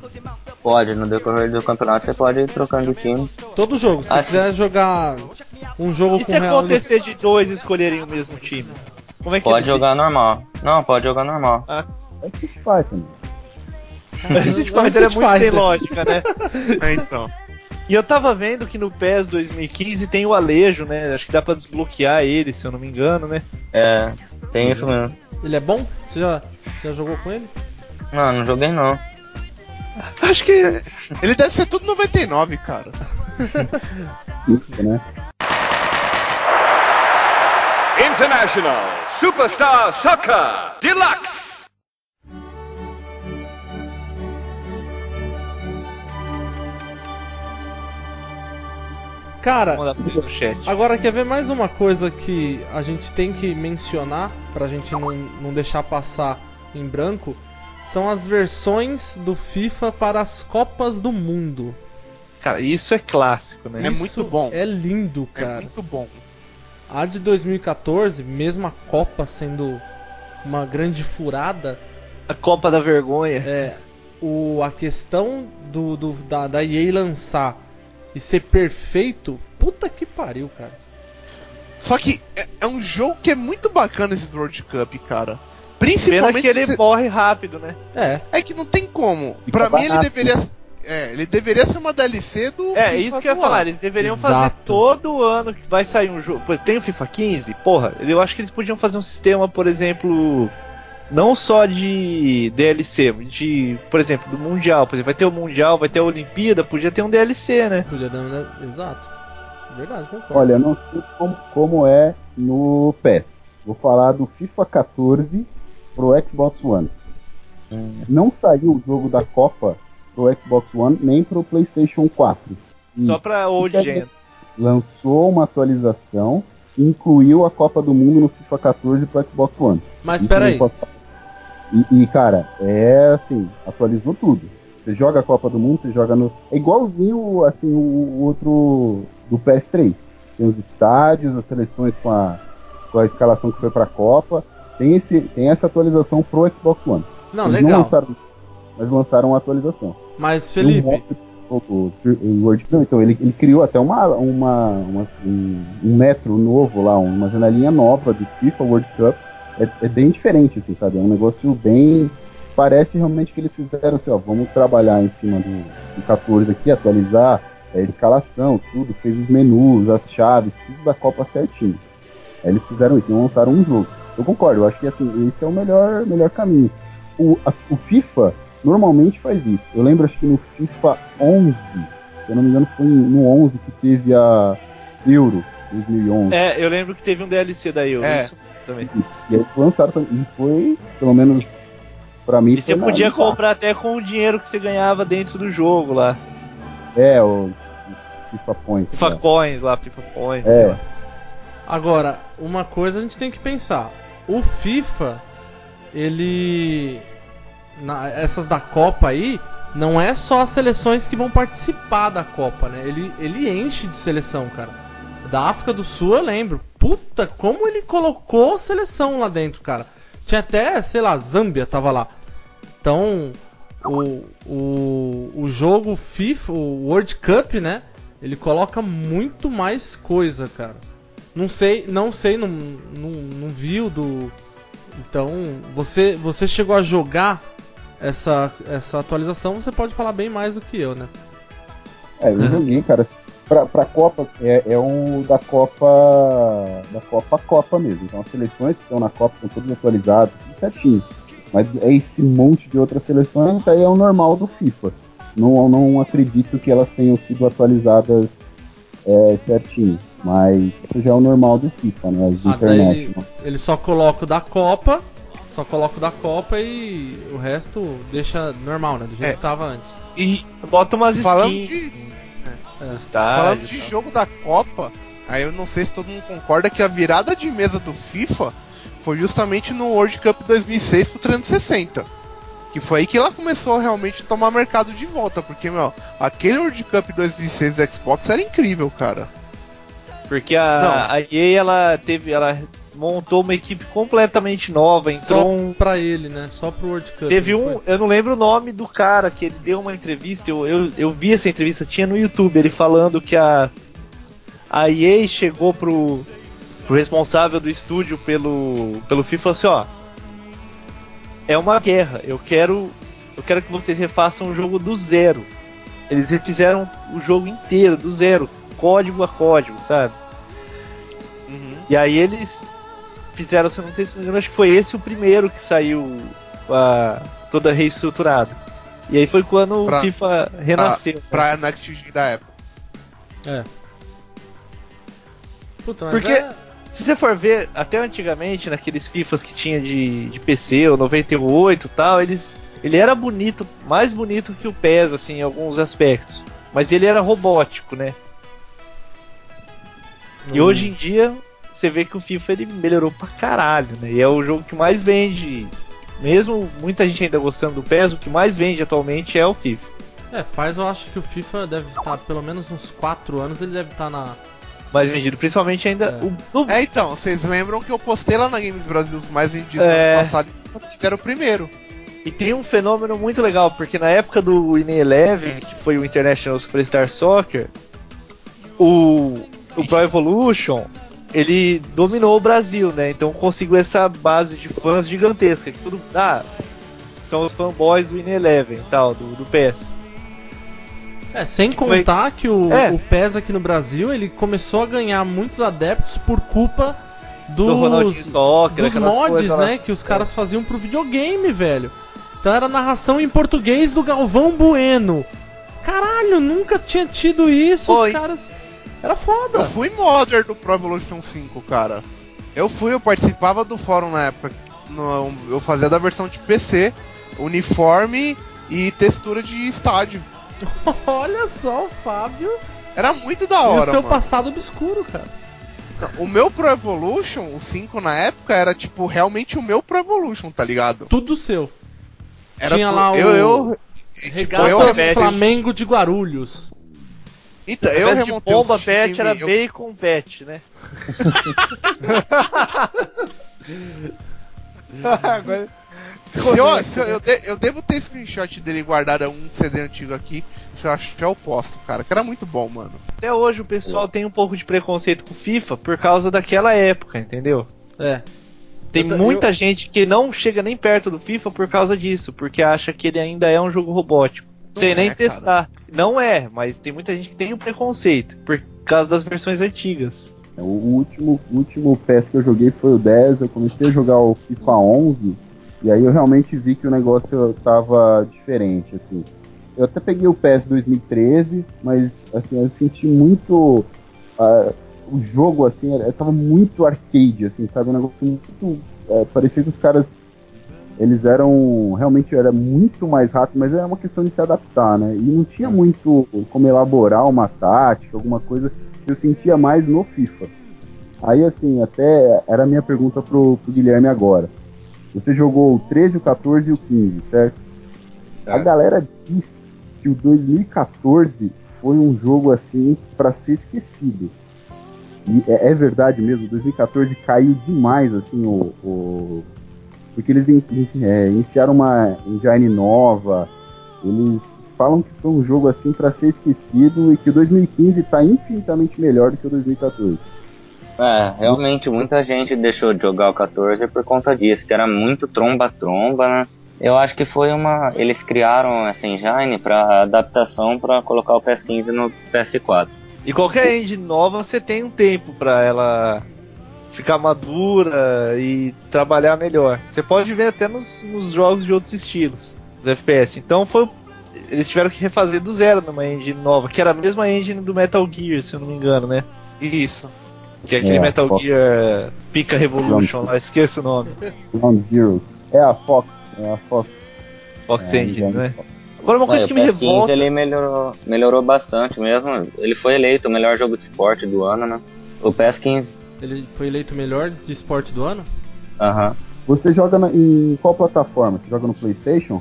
[0.63, 3.29] Pode, no decorrer do campeonato você pode ir trocando de time.
[3.57, 4.05] Todo jogo.
[4.05, 5.17] Se Ah, você quiser jogar
[5.79, 8.69] um jogo E com se o Real acontecer de dois escolherem o mesmo time?
[9.23, 9.71] Como é que Pode decide?
[9.73, 10.43] jogar normal.
[10.63, 11.65] Não, pode jogar normal.
[12.23, 13.09] É Street Fighter, mano.
[14.25, 16.23] A Street Fighter é muito sem lógica, né?
[16.83, 17.31] É, então.
[17.89, 21.15] E eu tava vendo que no PES 2015 tem o Alejo, né?
[21.15, 23.43] Acho que dá pra desbloquear ele, se eu não me engano, né?
[23.73, 24.13] É,
[24.51, 25.15] tem isso mesmo.
[25.43, 25.87] Ele é bom?
[26.09, 26.41] Você já,
[26.83, 27.47] já jogou com ele?
[28.11, 28.99] Não, não joguei não.
[30.23, 30.83] Acho que.
[31.23, 32.91] Ele deve ser tudo 99, cara.
[34.49, 35.01] Isso, né?
[37.99, 41.44] International Superstar Soccer Deluxe.
[49.45, 49.77] Cara,
[50.67, 55.13] agora quer ver mais uma coisa que a gente tem que mencionar pra gente não,
[55.43, 56.41] não deixar passar
[56.75, 57.37] em branco?
[57.85, 61.75] São as versões do FIFA para as Copas do Mundo.
[62.41, 63.83] Cara, isso é clássico, né?
[63.87, 64.49] É Isso muito bom.
[64.51, 65.61] É lindo, É cara.
[65.61, 66.09] muito bom.
[66.89, 69.79] A de 2014, mesmo a Copa sendo
[70.43, 71.79] uma grande furada,
[72.27, 73.41] A Copa da Vergonha.
[73.47, 73.77] é
[74.23, 77.59] o, a questão do, do- da, da EA lançar
[78.15, 80.73] e ser perfeito, puta que pariu, cara.
[81.79, 85.39] Só que é, é um jogo que é muito bacana esses World Cup, cara.
[85.79, 87.75] Pena Principalmente que ele se- morre rápido, né?
[87.95, 89.37] É, é que não tem como.
[89.45, 90.43] Fica Pra mim ele barato, deveria
[90.87, 93.63] é, ele deveria ser uma DLC do É, FIFA isso que eu ia falar.
[93.63, 94.57] Eles deveriam fazer Exato.
[94.65, 96.43] todo ano que vai sair um jogo.
[96.59, 97.55] Tem o FIFA 15?
[97.65, 100.51] Porra, eu acho que eles podiam fazer um sistema, por exemplo.
[101.11, 104.87] Não só de DLC, de, por exemplo, do Mundial.
[104.87, 107.83] Por exemplo, vai ter o Mundial, vai ter a Olimpíada, podia ter um DLC, né?
[107.89, 108.23] podia dar.
[108.23, 108.47] né?
[108.63, 109.09] Exato.
[109.77, 110.35] Verdade, concordo.
[110.39, 113.25] Olha, eu não sei como, como é no PES.
[113.67, 115.47] Vou falar do FIFA 14
[115.95, 116.91] pro Xbox One.
[118.09, 119.77] Não saiu o jogo da Copa
[120.15, 122.57] pro Xbox One nem pro PlayStation 4.
[123.01, 124.05] Só pra Old Gen.
[124.57, 126.45] Lançou uma atualização
[126.79, 129.83] incluiu a Copa do Mundo no FIFA 14 pro Xbox One.
[130.03, 130.75] Mas peraí, posso.
[131.75, 134.43] E, e, cara, é assim, atualizou tudo.
[134.85, 136.31] Você joga a Copa do Mundo, você joga no.
[136.53, 139.95] É igualzinho assim o, o outro do PS3.
[140.37, 142.37] Tem os estádios, as seleções com a,
[142.93, 144.45] com a escalação que foi pra Copa.
[144.79, 147.05] Tem, esse, tem essa atualização pro Xbox One.
[147.33, 147.71] não, Eles legal.
[147.71, 148.09] não lançaram,
[148.79, 149.95] mas lançaram uma atualização.
[150.19, 151.03] Mas Felipe,
[151.49, 155.97] o, o, o World não, então ele, ele criou até uma, uma, uma- um, um
[155.97, 159.15] metro novo lá, uma janelinha nova de FIFA World Cup.
[159.59, 160.99] É, é bem diferente, assim, sabe?
[160.99, 162.11] É um negócio bem.
[162.57, 165.65] Parece realmente que eles fizeram assim, ó, vamos trabalhar em cima do,
[165.97, 167.41] do 14 aqui, atualizar
[167.75, 171.79] é, a escalação, tudo, fez os menus, as chaves, tudo da Copa certinho.
[172.45, 173.87] Aí eles fizeram isso, não montaram um jogo.
[174.17, 176.71] Eu concordo, eu acho que assim, esse é o melhor, melhor caminho.
[177.19, 178.33] O, a- o FIFA
[178.63, 179.69] normalmente faz isso.
[179.75, 181.53] Eu lembro, acho que no FIFA 11,
[182.25, 184.57] se eu não me engano, foi no 11 que teve a
[185.05, 186.33] Euro 2011.
[186.35, 188.07] É, eu lembro que teve um DLC da Euro.
[188.07, 188.25] É.
[188.25, 188.37] Isso
[188.67, 188.89] também.
[188.95, 189.15] Isso.
[189.31, 189.93] E aí lançaram.
[190.11, 191.45] E foi, pelo menos
[192.27, 192.55] pra mim.
[192.55, 195.93] E você podia no- comprar até com o dinheiro que você ganhava dentro do jogo
[195.93, 196.17] lá.
[196.97, 197.51] É, o
[198.31, 198.91] FIFA Points.
[198.91, 199.19] FIFA né?
[199.21, 200.51] Coins lá, FIFA Points.
[200.55, 200.67] É.
[200.69, 200.79] lá.
[201.67, 203.91] agora, uma coisa a gente tem que pensar.
[204.29, 205.21] O FIFA,
[205.95, 207.01] ele.
[207.81, 209.41] na- essas da Copa aí,
[209.75, 212.83] não é só as seleções que vão participar da Copa, né?
[212.85, 214.84] Ele, ele enche de seleção, cara.
[215.35, 216.61] Da África do Sul eu lembro.
[216.79, 219.85] Puta, como ele colocou seleção lá dentro, cara.
[220.25, 222.07] Tinha até, sei lá, Zâmbia tava lá.
[222.81, 223.33] Então,
[223.85, 227.83] o, o, o jogo FIFA, o World Cup, né?
[228.23, 230.77] Ele coloca muito mais coisa, cara.
[231.35, 234.31] Não sei, não sei, não, não, não viu do.
[235.01, 235.31] Então,
[235.75, 237.43] você, você chegou a jogar
[238.01, 241.09] essa, essa atualização, você pode falar bem mais do que eu, né?
[242.21, 243.05] É, eu joguei, cara.
[243.49, 245.87] Pra, pra Copa, é, é um da Copa.
[246.93, 248.05] Da Copa Copa mesmo.
[248.05, 251.03] Então as seleções que estão na Copa estão todas atualizadas, tudo certinho.
[251.53, 254.93] Mas é esse monte de outras seleções, isso aí é o normal do FIFA.
[255.37, 258.29] Não, não acredito que elas tenham sido atualizadas
[259.07, 259.99] é, certinho.
[260.25, 262.29] Mas isso já é o normal do FIFA, né?
[262.29, 262.99] As Ah, daí internet.
[262.99, 263.15] ele,
[263.45, 265.03] ele só coloca o da Copa,
[265.55, 269.07] só coloca o da Copa e o resto deixa normal, né?
[269.07, 269.35] Do jeito É.
[269.35, 269.95] que tava antes.
[270.17, 271.69] E Bota umas falando skins.
[271.93, 272.14] de,
[272.93, 272.97] É.
[272.97, 273.89] estádio, falando de tal.
[273.89, 274.93] jogo da Copa,
[275.29, 278.53] aí eu não sei se todo mundo concorda que a virada de mesa do FIFA
[279.01, 282.05] foi justamente no World Cup 2006 pro 360.
[282.73, 286.59] Que foi aí que ela começou a realmente tomar mercado de volta, porque, meu, aquele
[286.59, 289.29] World Cup 2006 do Xbox era incrível, cara.
[290.27, 292.33] Porque a, a EA ela teve.
[292.33, 292.59] Ela
[292.95, 295.73] montou uma equipe completamente nova, entrou Só um.
[295.73, 296.49] pra ele, né?
[296.49, 297.29] Só pro World Cup.
[297.29, 297.83] Teve um, foi?
[297.87, 301.11] eu não lembro o nome do cara que ele deu uma entrevista, eu, eu, eu
[301.11, 303.71] vi essa entrevista, tinha no YouTube, ele falando que a,
[304.71, 306.25] a EA chegou pro,
[306.87, 309.87] pro responsável do estúdio pelo, pelo FIFA e falou assim, ó,
[311.47, 312.91] é uma guerra, eu quero,
[313.37, 315.45] eu quero que vocês refaçam o jogo do zero.
[316.11, 320.13] Eles refizeram o jogo inteiro, do zero, código a código, sabe?
[321.49, 321.79] Uhum.
[321.89, 322.65] E aí eles
[323.35, 325.61] fizeram, se eu não sei se me engano, acho que foi esse o primeiro que
[325.61, 326.21] saiu
[326.71, 327.21] a,
[327.51, 328.51] toda reestruturado.
[329.11, 331.15] E aí foi quando Pra- o FIFA renasceu.
[331.17, 331.21] né?
[331.31, 332.53] Pra Next Gen da época.
[333.47, 333.65] É.
[335.85, 336.51] Puta, mas Porque- é-
[336.93, 341.87] Se você for ver, até antigamente, naqueles FIFAs que tinha de, de PC, o 98
[341.87, 346.45] e tal, eles, ele era bonito, mais bonito que o PES, assim, em alguns aspectos.
[346.73, 348.15] Mas ele era robótico, né?
[350.53, 350.65] E Hum.
[350.65, 351.35] hoje em dia,
[351.85, 354.11] você vê que o FIFA ele melhorou pra caralho, né?
[354.13, 355.67] E é o jogo que mais vende.
[356.21, 359.87] Mesmo muita gente ainda gostando do PES, o que mais vende atualmente é o FIFA.
[360.33, 363.73] É, faz eu acho que o FIFA deve estar, pelo menos uns 4 anos, ele
[363.73, 364.35] deve estar na.
[364.93, 366.25] Mais vendido, principalmente ainda É.
[366.25, 369.53] o do É, então, vocês lembram que eu postei lá na Games Brasil os mais
[369.53, 370.15] vendidos É.
[370.15, 371.69] ano passado e era o primeiro.
[372.25, 376.05] E tem um fenômeno muito legal, porque na época do Winning Eleven, que foi o
[376.05, 377.69] International Superstar Soccer,
[378.79, 379.41] o,
[379.77, 380.85] o Pro Evolution,
[381.35, 383.11] ele dominou o Brasil, né?
[383.11, 385.71] Então conseguiu essa base de fãs gigantesca.
[385.73, 386.43] Que tudo, ah,
[387.25, 389.93] são os fanboys do Winning Eleven tal, do, do PES.
[391.33, 392.91] É, sem Foi- contar que o, É.
[392.93, 396.97] o PES aqui no Brasil, ele começou a ganhar muitos adeptos por culpa
[397.49, 399.67] dos, Do Ronaldinho Soccer, dos mods, coisas lá.
[399.67, 399.79] né?
[399.79, 401.91] Que os caras faziam pro videogame, velho.
[402.41, 405.27] Então era narração em português do Galvão Bueno.
[405.83, 408.09] Caralho, nunca tinha tido isso, Oi.
[408.09, 408.41] os caras.
[409.05, 409.59] Era foda.
[409.59, 412.03] Eu fui modder do Pro Evolution 5, cara.
[412.57, 414.55] Eu fui, eu participava do fórum na época.
[414.89, 416.93] No- eu fazia da versão de PC,
[417.39, 418.37] uniforme
[418.71, 420.23] e textura de estádio.
[421.07, 422.51] Olha só, o Fábio
[422.97, 424.09] Era muito da e o hora, seu mano.
[424.09, 425.29] passado obscuro, cara.
[426.19, 430.51] O meu Pro Evolution, o 5 na época, era tipo realmente o meu Pro Evolution,
[430.51, 431.07] tá ligado?
[431.07, 431.71] Tudo seu.
[432.59, 433.77] Era Tinha pro- lá o- eu, eu,
[434.15, 435.15] tipo, eu.
[435.15, 436.73] Flamengo de Guarulhos.
[437.67, 440.61] Então, eu remontei bomba o pet era eu- bacon pet, né?
[445.23, 445.69] Agora-
[446.33, 449.81] Se eu, se eu, eu, de- eu devo ter screenshot dele guardado em um CD
[449.81, 450.43] antigo aqui,
[450.77, 452.93] que eu acho que eu posto, cara, que era muito bom, mano.
[453.17, 457.19] Até hoje o pessoal tem um pouco de preconceito com FIFA por causa daquela época,
[457.19, 457.67] entendeu?
[457.99, 458.21] É.
[458.91, 462.63] Tem Eu- muita gente que não chega nem perto do FIFA por causa disso, porque
[462.63, 464.49] acha que ele ainda é um jogo robótico.
[464.75, 465.17] Sem é, nem cara.
[465.17, 465.71] testar.
[465.93, 470.33] Não é, mas tem muita gente que tem o preconceito por causa das versões antigas.
[470.57, 474.37] O último, último PES que eu joguei foi o 10, eu comecei a jogar o
[474.47, 475.37] FIFA 11,
[475.83, 479.25] e aí eu realmente vi que o negócio tava diferente, assim.
[479.77, 483.85] Eu até peguei o PES 2013, mas assim, eu senti muito.
[484.39, 484.73] ah,
[485.07, 487.91] o jogo, assim, tava muito arcade, assim, sabe?
[487.91, 488.79] Um negócio muito.
[489.09, 490.07] é, parecia que os caras.
[490.99, 491.95] Eles eram.
[491.95, 495.15] Realmente era muito mais rápido, mas era uma questão de se adaptar, né?
[495.17, 498.71] E não tinha muito como elaborar uma tática, alguma coisa
[499.05, 500.47] que eu sentia mais no FIFA.
[501.23, 504.49] Aí, assim, até era a minha pergunta pro, pro Guilherme agora.
[505.15, 507.55] Você jogou o 13, o 14 e o 15, certo?
[508.47, 509.45] A galera diz
[510.03, 514.29] que o 2014 foi um jogo assim pra ser esquecido.
[515.27, 519.45] E é, é verdade mesmo, 2014 caiu demais assim o, o-
[520.15, 523.49] porque eles in- in- é, iniciaram uma engine nova.
[524.05, 524.41] Eles
[524.77, 529.01] falam que foi um jogo assim pra ser esquecido e que o 2015 tá infinitamente
[529.01, 530.19] melhor do que o 2014.
[530.99, 535.27] É, realmente muita gente deixou de jogar o 14 por conta disso, que era muito
[535.27, 536.47] tromba-tromba, né?
[536.81, 537.93] Eu acho que foi uma.
[537.95, 542.89] Eles criaram essa engine pra adaptação pra colocar o PS15 no PS4.
[543.25, 546.23] E qualquer engine nova você tem um tempo pra ela
[546.95, 549.81] ficar madura e trabalhar melhor.
[549.89, 553.39] Você pode ver até nos, nos jogos de outros estilos, os FPS.
[553.39, 553.89] Então foi.
[554.51, 557.75] Eles tiveram que refazer do zero numa engine nova, que era a mesma engine do
[557.75, 559.25] Metal Gear, se eu não me engano, né?
[559.61, 560.11] Isso.
[560.67, 561.43] Que é aquele É, Metal Fox.
[561.43, 564.11] Gear Pica Revolution, lá, esqueço o nome.
[564.53, 565.23] Ground Zero.
[565.53, 566.09] É a Fox.
[566.39, 566.89] É a Fox.
[567.67, 568.55] Fox é, Engine, né?
[569.01, 570.13] Agora uma coisa É, que me PS15 revolta.
[570.13, 572.47] ele melhorou, melhorou bastante mesmo.
[572.59, 574.81] Ele foi eleito o melhor jogo de esporte do ano, né?
[575.23, 575.87] O PS15.
[576.23, 578.25] Ele foi eleito melhor de esporte do ano?
[578.81, 579.15] Aham.
[579.47, 581.39] Você joga na- em qual plataforma?
[581.39, 582.41] Você joga no PlayStation?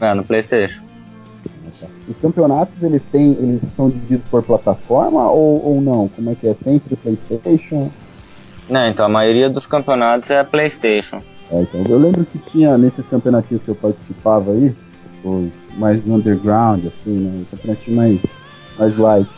[0.00, 0.82] É, no Playstation.
[2.08, 6.08] Os campeonatos eles têm, eles são divididos por plataforma ou, ou não?
[6.08, 6.54] Como é que é?
[6.54, 7.90] Sempre PlayStation?
[8.68, 11.20] Não, então a maioria dos campeonatos é Playstation.
[11.50, 14.74] É, então, eu lembro que tinha nesses campeonatinhos que eu participava aí,
[15.22, 17.76] os mais underground, assim, né?
[17.88, 18.18] Mais,
[18.78, 19.28] mais light.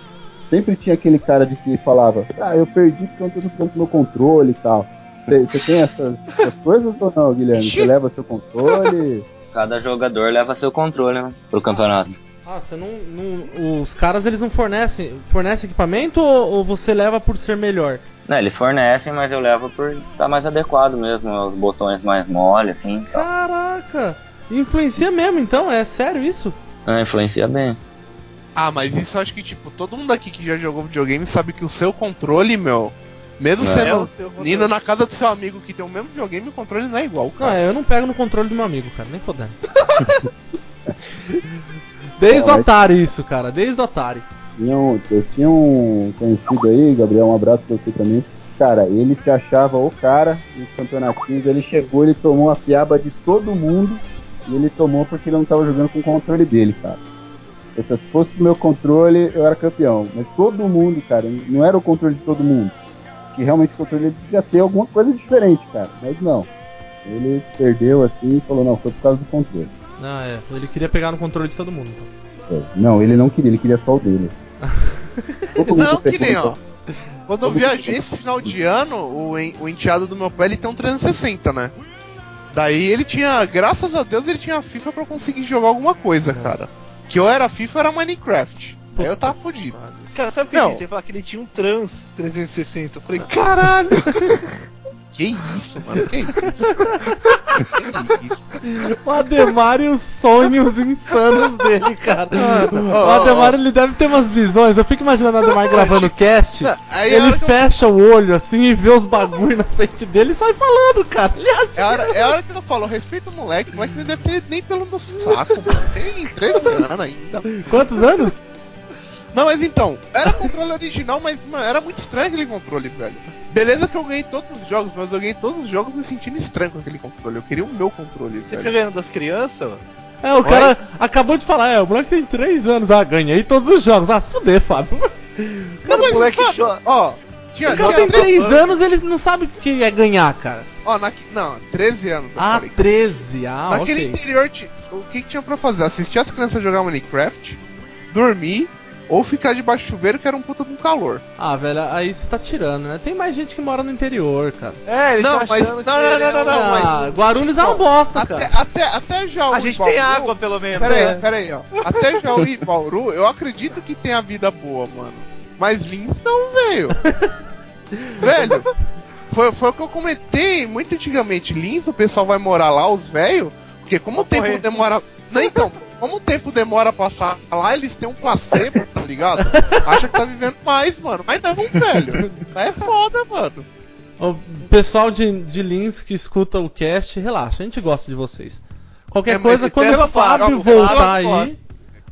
[0.51, 3.79] Sempre tinha aquele cara de que falava, ah, eu perdi porque eu não tô com
[3.79, 4.87] meu controle e tal.
[5.27, 7.65] Você tem essas, essas coisas ou não, Guilherme?
[7.69, 9.25] Você leva seu controle?
[9.53, 12.11] Cada jogador leva seu controle né, pro campeonato.
[12.47, 15.19] Ah, você não, não- Os caras eles não fornecem.
[15.31, 17.99] Fornecem equipamento ou, ou você leva por ser melhor?
[18.29, 22.71] Não, eles fornecem, mas eu levo por estar mais adequado mesmo, os botões mais mole,
[22.71, 23.05] assim.
[23.13, 23.25] tal.
[23.25, 24.17] Caraca!
[24.49, 25.71] Influencia mesmo, então?
[25.73, 26.53] É sério isso?
[26.87, 27.77] Ah, influencia bem.
[28.59, 31.53] Ah, mas isso eu acho que, tipo, todo mundo aqui que já jogou videogame sabe
[31.53, 32.91] que o seu controle, meu,
[33.39, 33.69] mesmo É.
[33.69, 36.89] sendo teu indo na casa do seu amigo que tem o mesmo videogame, o controle
[36.89, 37.59] não é igual, Não, cara.
[37.61, 39.51] eu não pego no controle do meu amigo, cara, nem fodendo.
[42.19, 44.23] Desde o Atari isso, cara, desde o Atari.
[44.57, 48.25] Tinha um- eu tinha um conhecido aí, Gabriel, um abraço pra você também.
[48.59, 53.11] Cara, ele se achava o cara nos campeonatinhos, ele chegou, ele tomou a piaba de
[53.11, 54.01] todo mundo
[54.49, 56.97] e ele tomou porque ele não tava jogando com o controle dele, cara.
[57.83, 60.07] Se fosse o meu controle, eu era campeão.
[60.15, 62.71] Mas todo mundo, cara, não era o controle de todo mundo.
[63.35, 65.91] Que realmente o controle devia ter alguma coisa diferente, cara.
[66.03, 66.47] Mas não.
[67.05, 69.69] Ele perdeu assim e falou, não, foi por causa do controle.
[70.03, 70.39] Ah, é.
[70.55, 72.59] Ele queria pegar no controle de todo mundo, então.
[72.59, 74.31] É, Não, ele não queria, ele queria só o dele.
[75.77, 76.55] Não, que nem, ó.
[77.27, 80.57] Quando eu viajei esse final de ano, o, en- o enteado do meu pai ele
[80.57, 81.71] tem um 360, né?
[82.55, 86.33] Daí ele tinha, graças a Deus, ele tinha FIFA pra eu conseguir jogar alguma coisa,
[86.33, 86.69] cara.
[87.09, 88.79] Que eu era FIFA, eu era Minecraft.
[88.99, 89.77] Aí eu tava fodido.
[90.15, 90.71] Cara, sabe o que eu?
[90.73, 92.99] Ele falou que ele tinha um trans 360.
[92.99, 93.91] Eu falei, caralho!
[95.17, 95.25] Que
[95.57, 96.07] isso, mano?
[96.09, 96.41] Que isso?
[98.19, 98.47] que isso?
[99.05, 102.29] O Ademar e os sonhos insanos dele, cara.
[102.71, 104.77] Mano, o Ademar ele deve ter umas visões.
[104.77, 106.65] Eu fico imaginando o Ademar gravando o cast.
[106.91, 110.05] Aí a Ele que eu- fecha o olho assim e vê os bagulho na frente
[110.05, 111.33] dele e sai falando, cara.
[111.37, 111.81] Ele acha.
[111.81, 114.43] É hora, é hora que eu falo, respeita o moleque, o moleque não deve ter
[114.51, 115.81] nem pelo no saco, mano.
[115.95, 117.43] Tem 13 anos ainda.
[117.71, 118.33] Quantos anos?
[119.37, 123.15] Não, mas então, era controle original, mas mano, era muito estranho aquele controle, velho.
[123.53, 126.37] Beleza que eu ganhei todos os jogos, mas eu ganhei todos os jogos me sentindo
[126.39, 127.37] estranho com aquele controle.
[127.37, 128.73] Eu queria o meu controle, Você velho.
[128.73, 129.61] ganhando das crianças?
[129.61, 129.79] mano?
[130.23, 132.91] É, o cara acabou de falar, é, o moleque tem 3 anos.
[132.91, 134.09] Ah, ganhei todos os jogos.
[134.09, 134.99] Ah, se fuder, Fábio.
[135.87, 136.81] Não, mas, moleque mano, joga.
[136.87, 137.15] ó,
[137.53, 140.33] tinha, O cara tinha tem três 3 anos, ele não sabe o que é ganhar,
[140.35, 140.65] cara.
[140.87, 142.71] Ó, na, não, 13 anos, eu Ah, falei.
[142.71, 143.47] 13.
[143.47, 144.11] Ah, Naquele ok.
[144.13, 144.51] interior,
[144.93, 145.85] o que, que tinha pra fazer?
[145.85, 147.59] Assistir as crianças jogar Minecraft,
[148.15, 148.69] dormir,
[149.09, 151.21] ou ficar debaixo do chuveiro, que era um puta de um calor.
[151.39, 153.01] Ah, velho, aí você tá tirando, né?
[153.03, 154.75] Tem mais gente que mora no interior, cara.
[154.87, 157.63] É, ele Não, tá mas- não, não, não, é não, não, ah, mas- Guarulhos é
[157.63, 158.51] uma bosta, Até, cara.
[158.61, 160.81] até, até Jaú A e gente Bauru- tem água, pelo menos.
[160.81, 161.09] Pera É.
[161.11, 161.61] aí, pera aí, ó.
[161.85, 165.15] Até Jaú e Bauru, eu acredito que tem a vida boa, mano.
[165.59, 166.89] Mas Lins não, velho.
[168.19, 168.63] velho,
[169.31, 171.53] foi, foi o que eu comentei muito antigamente.
[171.55, 175.03] Lins, o pessoal vai morar lá, os velhos, porque como o tempo demora.
[175.31, 175.71] Não, então,
[176.01, 179.41] como o tempo demora pra passar lá, eles têm um placebo, tá ligado?
[179.87, 181.25] Acha que tá vivendo mais, mano.
[181.27, 182.33] Mas não, velho.
[182.55, 183.65] É foda, mano.
[184.19, 184.35] O
[184.69, 188.63] pessoal de, de Lins que escuta o cast, relaxa, a gente gosta de vocês.
[189.11, 191.43] Qualquer É, coisa, quando é o Fábio voltar gosta.
[191.45, 191.59] aí.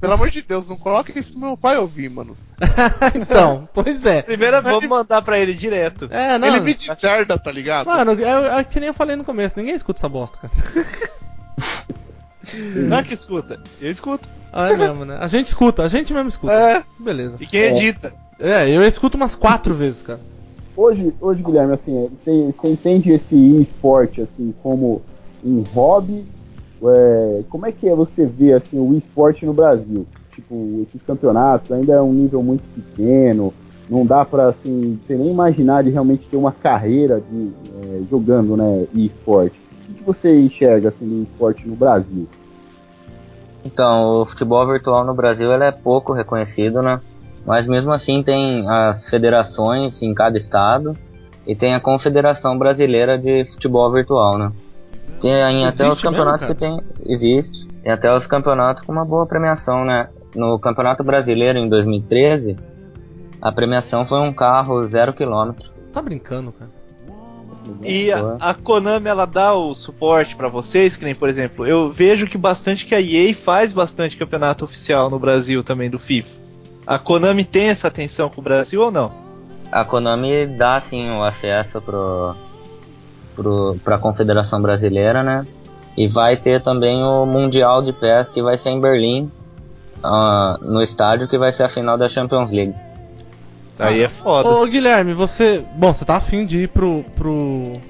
[0.01, 2.37] Pelo amor de Deus, não coloca isso pro meu pai ouvir, mano.
[3.15, 4.21] então, pois é.
[4.21, 6.09] Primeiro vamos mandar pra ele direto.
[6.11, 6.47] É, não.
[6.47, 7.87] Ele me deserda, tá ligado?
[7.87, 10.53] Mano, é, é que nem eu falei no começo, ninguém escuta essa bosta, cara.
[12.53, 13.59] Não é que escuta.
[13.81, 14.29] Eu escuto.
[14.53, 15.17] Ah, é mesmo, né?
[15.21, 16.53] A gente escuta, a gente mesmo escuta.
[16.53, 16.83] É.
[16.99, 17.37] Beleza.
[17.41, 18.13] E quem edita?
[18.39, 20.21] É, eu escuto umas quatro vezes, cara.
[20.77, 25.03] Hoje, hoje Guilherme, assim, você você entende esse esporte assim como
[25.45, 26.25] um hobby?
[26.83, 30.07] É, como é que é você ver assim o esporte no Brasil?
[30.35, 33.55] Tipo, esses campeonatos ainda é um nível muito pequeno,
[33.89, 37.53] não dá pra assim, você nem imaginar de realmente ter uma carreira de
[37.87, 39.64] é, jogando, né, esporte.
[39.95, 42.29] Que você enxerga assim do esporte no Brasil?
[43.65, 47.01] Então, o futebol virtual no Brasil ele é pouco reconhecido, né?
[47.47, 50.95] Mas mesmo assim tem as federações em cada estado
[51.47, 54.53] e tem a Confederação Brasileira de Futebol Virtual, né?
[55.21, 56.81] Tem até Existe os campeonatos mesmo, que tem.
[57.07, 57.67] Existe.
[57.83, 60.09] Tem até os campeonatos com uma boa premiação, né?
[60.35, 62.57] No Campeonato Brasileiro em 2013,
[63.41, 65.71] a premiação foi um carro zero quilômetro.
[65.93, 66.71] Tá brincando, cara.
[67.83, 71.91] E a, a Konami ela dá o suporte pra vocês, que nem por exemplo, eu
[71.91, 76.45] vejo que bastante que a EA faz bastante campeonato oficial no Brasil também do FIFA.
[76.87, 79.11] A Konami tem essa atenção com o Brasil ou não?
[79.73, 82.35] A Konami dá sim o acesso pro,
[83.35, 85.47] pro, pra Confederação Brasileira, né?
[85.97, 89.31] E vai ter também o Mundial de PES que vai ser em Berlim,
[90.03, 92.75] ah, no estádio que vai ser a final da Champions League.
[93.79, 94.49] Aí é foda.
[94.49, 95.65] Ô Guilherme, você.
[95.75, 97.05] Bom, você tá afim de ir pro.
[97.17, 97.81] pro.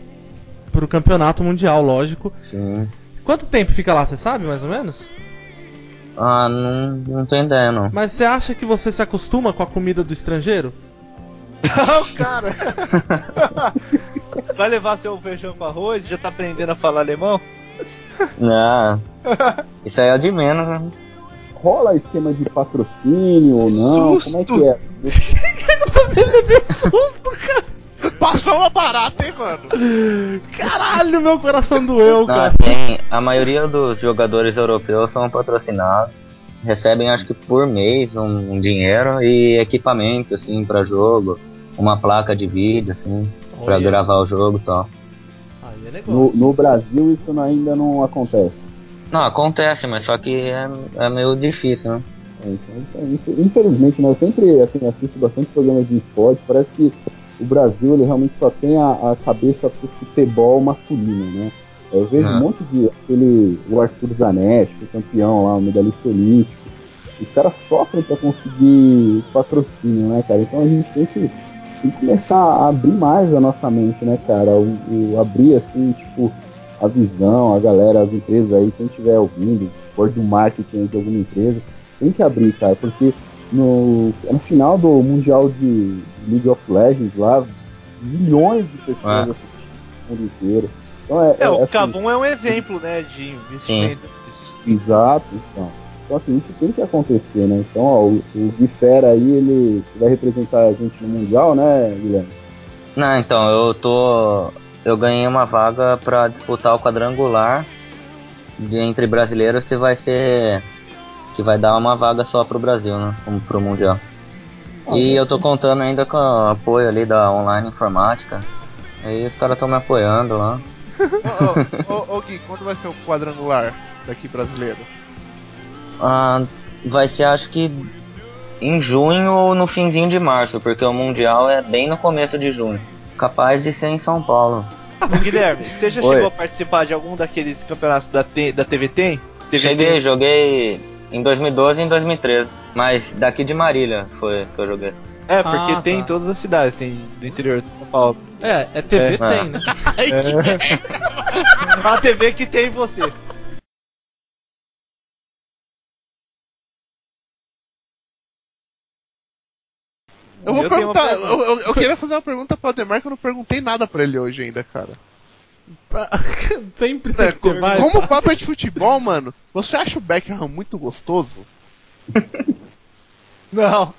[0.72, 2.32] pro campeonato mundial, lógico.
[2.42, 2.88] Sim.
[3.24, 4.96] Quanto tempo fica lá, você sabe, mais ou menos?
[6.16, 7.74] Ah, não, não tô entendendo.
[7.74, 7.90] não.
[7.92, 10.72] Mas você acha que você se acostuma com a comida do estrangeiro?
[11.76, 12.54] Não, cara!
[14.56, 16.06] Vai levar seu feijão com arroz?
[16.06, 17.40] Já tá aprendendo a falar alemão?
[18.38, 19.00] Não.
[19.84, 20.90] Isso aí é de menos, né?
[21.64, 24.20] Rola esquema de patrocínio ou não?
[24.20, 24.78] Como é que é?
[28.20, 30.40] Passou uma barata, hein, mano?
[30.58, 32.52] Caralho, meu coração doeu, Não, cara.
[32.62, 36.12] tem, a maioria dos jogadores europeus são patrocinados.
[36.62, 41.38] Recebem, acho que por mês, um, um dinheiro e equipamento, assim, pra jogo.
[41.78, 43.26] Uma placa de vídeo, assim,
[43.64, 43.90] pra Olha.
[43.90, 44.86] gravar o jogo e tal.
[45.62, 48.52] Aí é No, no Brasil isso ainda não acontece.
[49.14, 52.02] Não, acontece, mas só que é, é meio difícil, né?
[52.44, 56.40] Infel- Infelizmente, né, eu sempre assim, assisto bastante programas de esporte.
[56.48, 56.92] Parece que
[57.40, 61.52] o Brasil ele realmente só tem a, a cabeça pro futebol masculino, né?
[61.92, 62.38] Eu vejo Ah.
[62.38, 66.64] um monte de aquele o Arthur Zanetti, é campeão lá, o medalhista olímpico.
[67.20, 70.40] Os caras sofrem para conseguir patrocínio, né, cara?
[70.40, 71.30] Então a gente tem que,
[71.82, 74.50] tem que começar a abrir mais a nossa mente, né, cara?
[74.50, 76.32] O, o- abrir assim, tipo,
[76.80, 80.96] a visão, a galera, as empresas aí, quem estiver ouvindo, se for do marketing de
[80.96, 81.60] alguma empresa,
[82.00, 83.12] tem que abrir, cara, porque
[83.52, 85.98] no, no final do Mundial de
[86.28, 87.44] League of Legends lá,
[88.02, 89.30] milhões de pessoas É.
[89.30, 89.38] assistindo
[90.08, 90.70] o mundo inteiro.
[91.04, 94.52] Então é, É, o assim, Kabum é um exemplo, né, de investimento disso.
[94.66, 95.70] Exato, então.
[96.04, 97.64] Então assim, isso tem que acontecer, né?
[97.70, 101.96] Então, ó, o, o Gui Fera aí, ele vai representar a gente no Mundial, né,
[101.98, 102.28] Guilherme?
[102.96, 104.50] Não, então, eu tô.
[104.84, 107.64] Eu ganhei uma vaga pra disputar o quadrangular
[108.58, 110.62] de, entre brasileiros que vai ser.
[111.34, 113.14] que vai dar uma vaga só pro Brasil, né?
[113.48, 113.98] Pro Mundial.
[114.92, 118.40] E eu tô contando ainda com o apoio ali da online informática.
[119.02, 120.60] Aí os caras estão me apoiando lá.
[121.88, 123.74] Ô, ô, ô, ô, Gui, quando vai ser o quadrangular
[124.06, 124.78] daqui brasileiro?
[126.00, 126.42] Ah,
[126.84, 127.70] vai ser acho que
[128.60, 132.52] em junho ou no finzinho de março, porque o Mundial é bem no começo de
[132.52, 132.80] junho.
[133.18, 134.64] Capaz de ser em São Paulo.
[135.00, 136.14] Ô, Guilherme, você já Oi.
[136.14, 139.20] chegou a participar de algum daqueles campeonatos da, T, da TV Tem?
[139.50, 140.80] TV Cheguei, joguei
[141.12, 142.48] em 2012 e em 2013.
[142.74, 144.92] Mas daqui de Marília foi que eu joguei.
[145.28, 146.00] É, porque Ah, tem tá.
[146.00, 148.16] em todas as cidades, tem do interior de São Paulo.
[148.42, 149.16] É, é TV É.
[149.16, 149.58] tem, né?
[151.84, 153.12] A TV que tem você.
[160.44, 161.08] Eu vou Eu perguntar.
[161.08, 161.26] pergunta.
[161.32, 164.02] Eu, eu- eu queria fazer uma pergunta pro Ademar que eu não perguntei nada pra
[164.04, 164.90] ele hoje ainda, cara.
[166.76, 167.80] Sempre tem É, que ter mais.
[167.80, 171.46] como o papo é de futebol, mano, você acha o Beckham muito gostoso?
[173.52, 173.94] Não.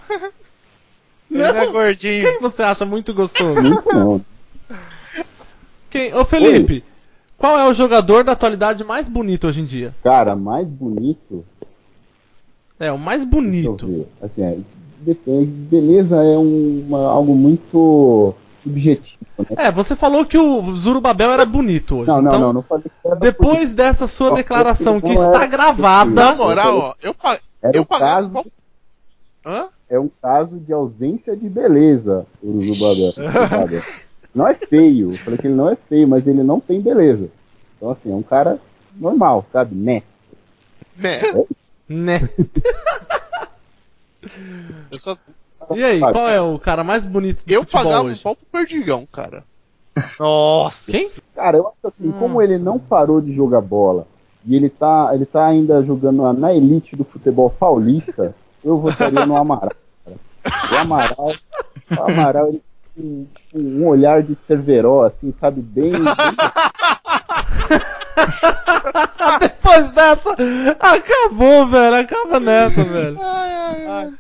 [1.32, 2.24] Ele não é gordinho.
[2.30, 3.62] Quem você acha muito gostoso?
[3.62, 4.24] Muito não.
[5.90, 6.14] Quem?
[6.14, 6.84] Ô Felipe,
[7.38, 9.96] qual é o jogador da atualidade mais bonito hoje em dia?
[10.04, 11.46] Cara, mais bonito.
[12.80, 14.08] É, o mais bonito.
[14.22, 14.58] Assim, é,
[15.06, 15.46] depende.
[15.46, 18.34] Beleza é uma, algo muito
[18.64, 19.46] subjetivo, né?
[19.58, 22.08] É, você falou que o Zurubabel era bonito hoje.
[22.08, 25.46] Não, não, então, não, não falei que era depois dessa sua Ó, declaração que está
[25.46, 27.38] gravada, Na moral, ó, eu, pa...
[27.74, 28.46] Eu caso, qual-
[29.46, 29.68] Hã?
[29.90, 32.60] é um caso de ausência de beleza, o.
[32.62, 33.14] Zubabel.
[34.34, 37.30] Não é feio, eu falei que ele não é feio, mas ele não tem beleza.
[37.78, 38.60] Então, assim, é um cara
[38.94, 39.74] normal, sabe?
[39.74, 40.04] Né?
[40.98, 41.22] Né?
[41.88, 42.30] Né?
[44.92, 45.18] Eu, só,
[45.76, 48.24] E aí, qual é o cara mais bonito do eu futebol pagava um hoje?
[48.24, 49.44] pau pro Perdigão, cara.
[50.20, 50.92] Nossa!
[50.92, 51.10] Quem?
[51.34, 54.08] Cara, eu acho assim, como ele não parou de jogar bola
[54.46, 59.36] e ele tá, ele tá ainda jogando na- elite do futebol paulista, eu votaria no
[59.36, 59.72] Amaral.
[60.06, 60.18] cara.
[60.72, 61.36] O Amaral,
[61.90, 62.62] o Amaral ele
[62.96, 65.92] tem tipo, um olhar de Cerveró, assim, sabe, bem.
[65.92, 66.04] bem
[69.40, 70.36] Depois dessa,
[70.80, 71.96] acabou, velho.
[71.96, 73.20] Acaba nessa, velho.
[73.20, 74.14] Ai, ai, ai.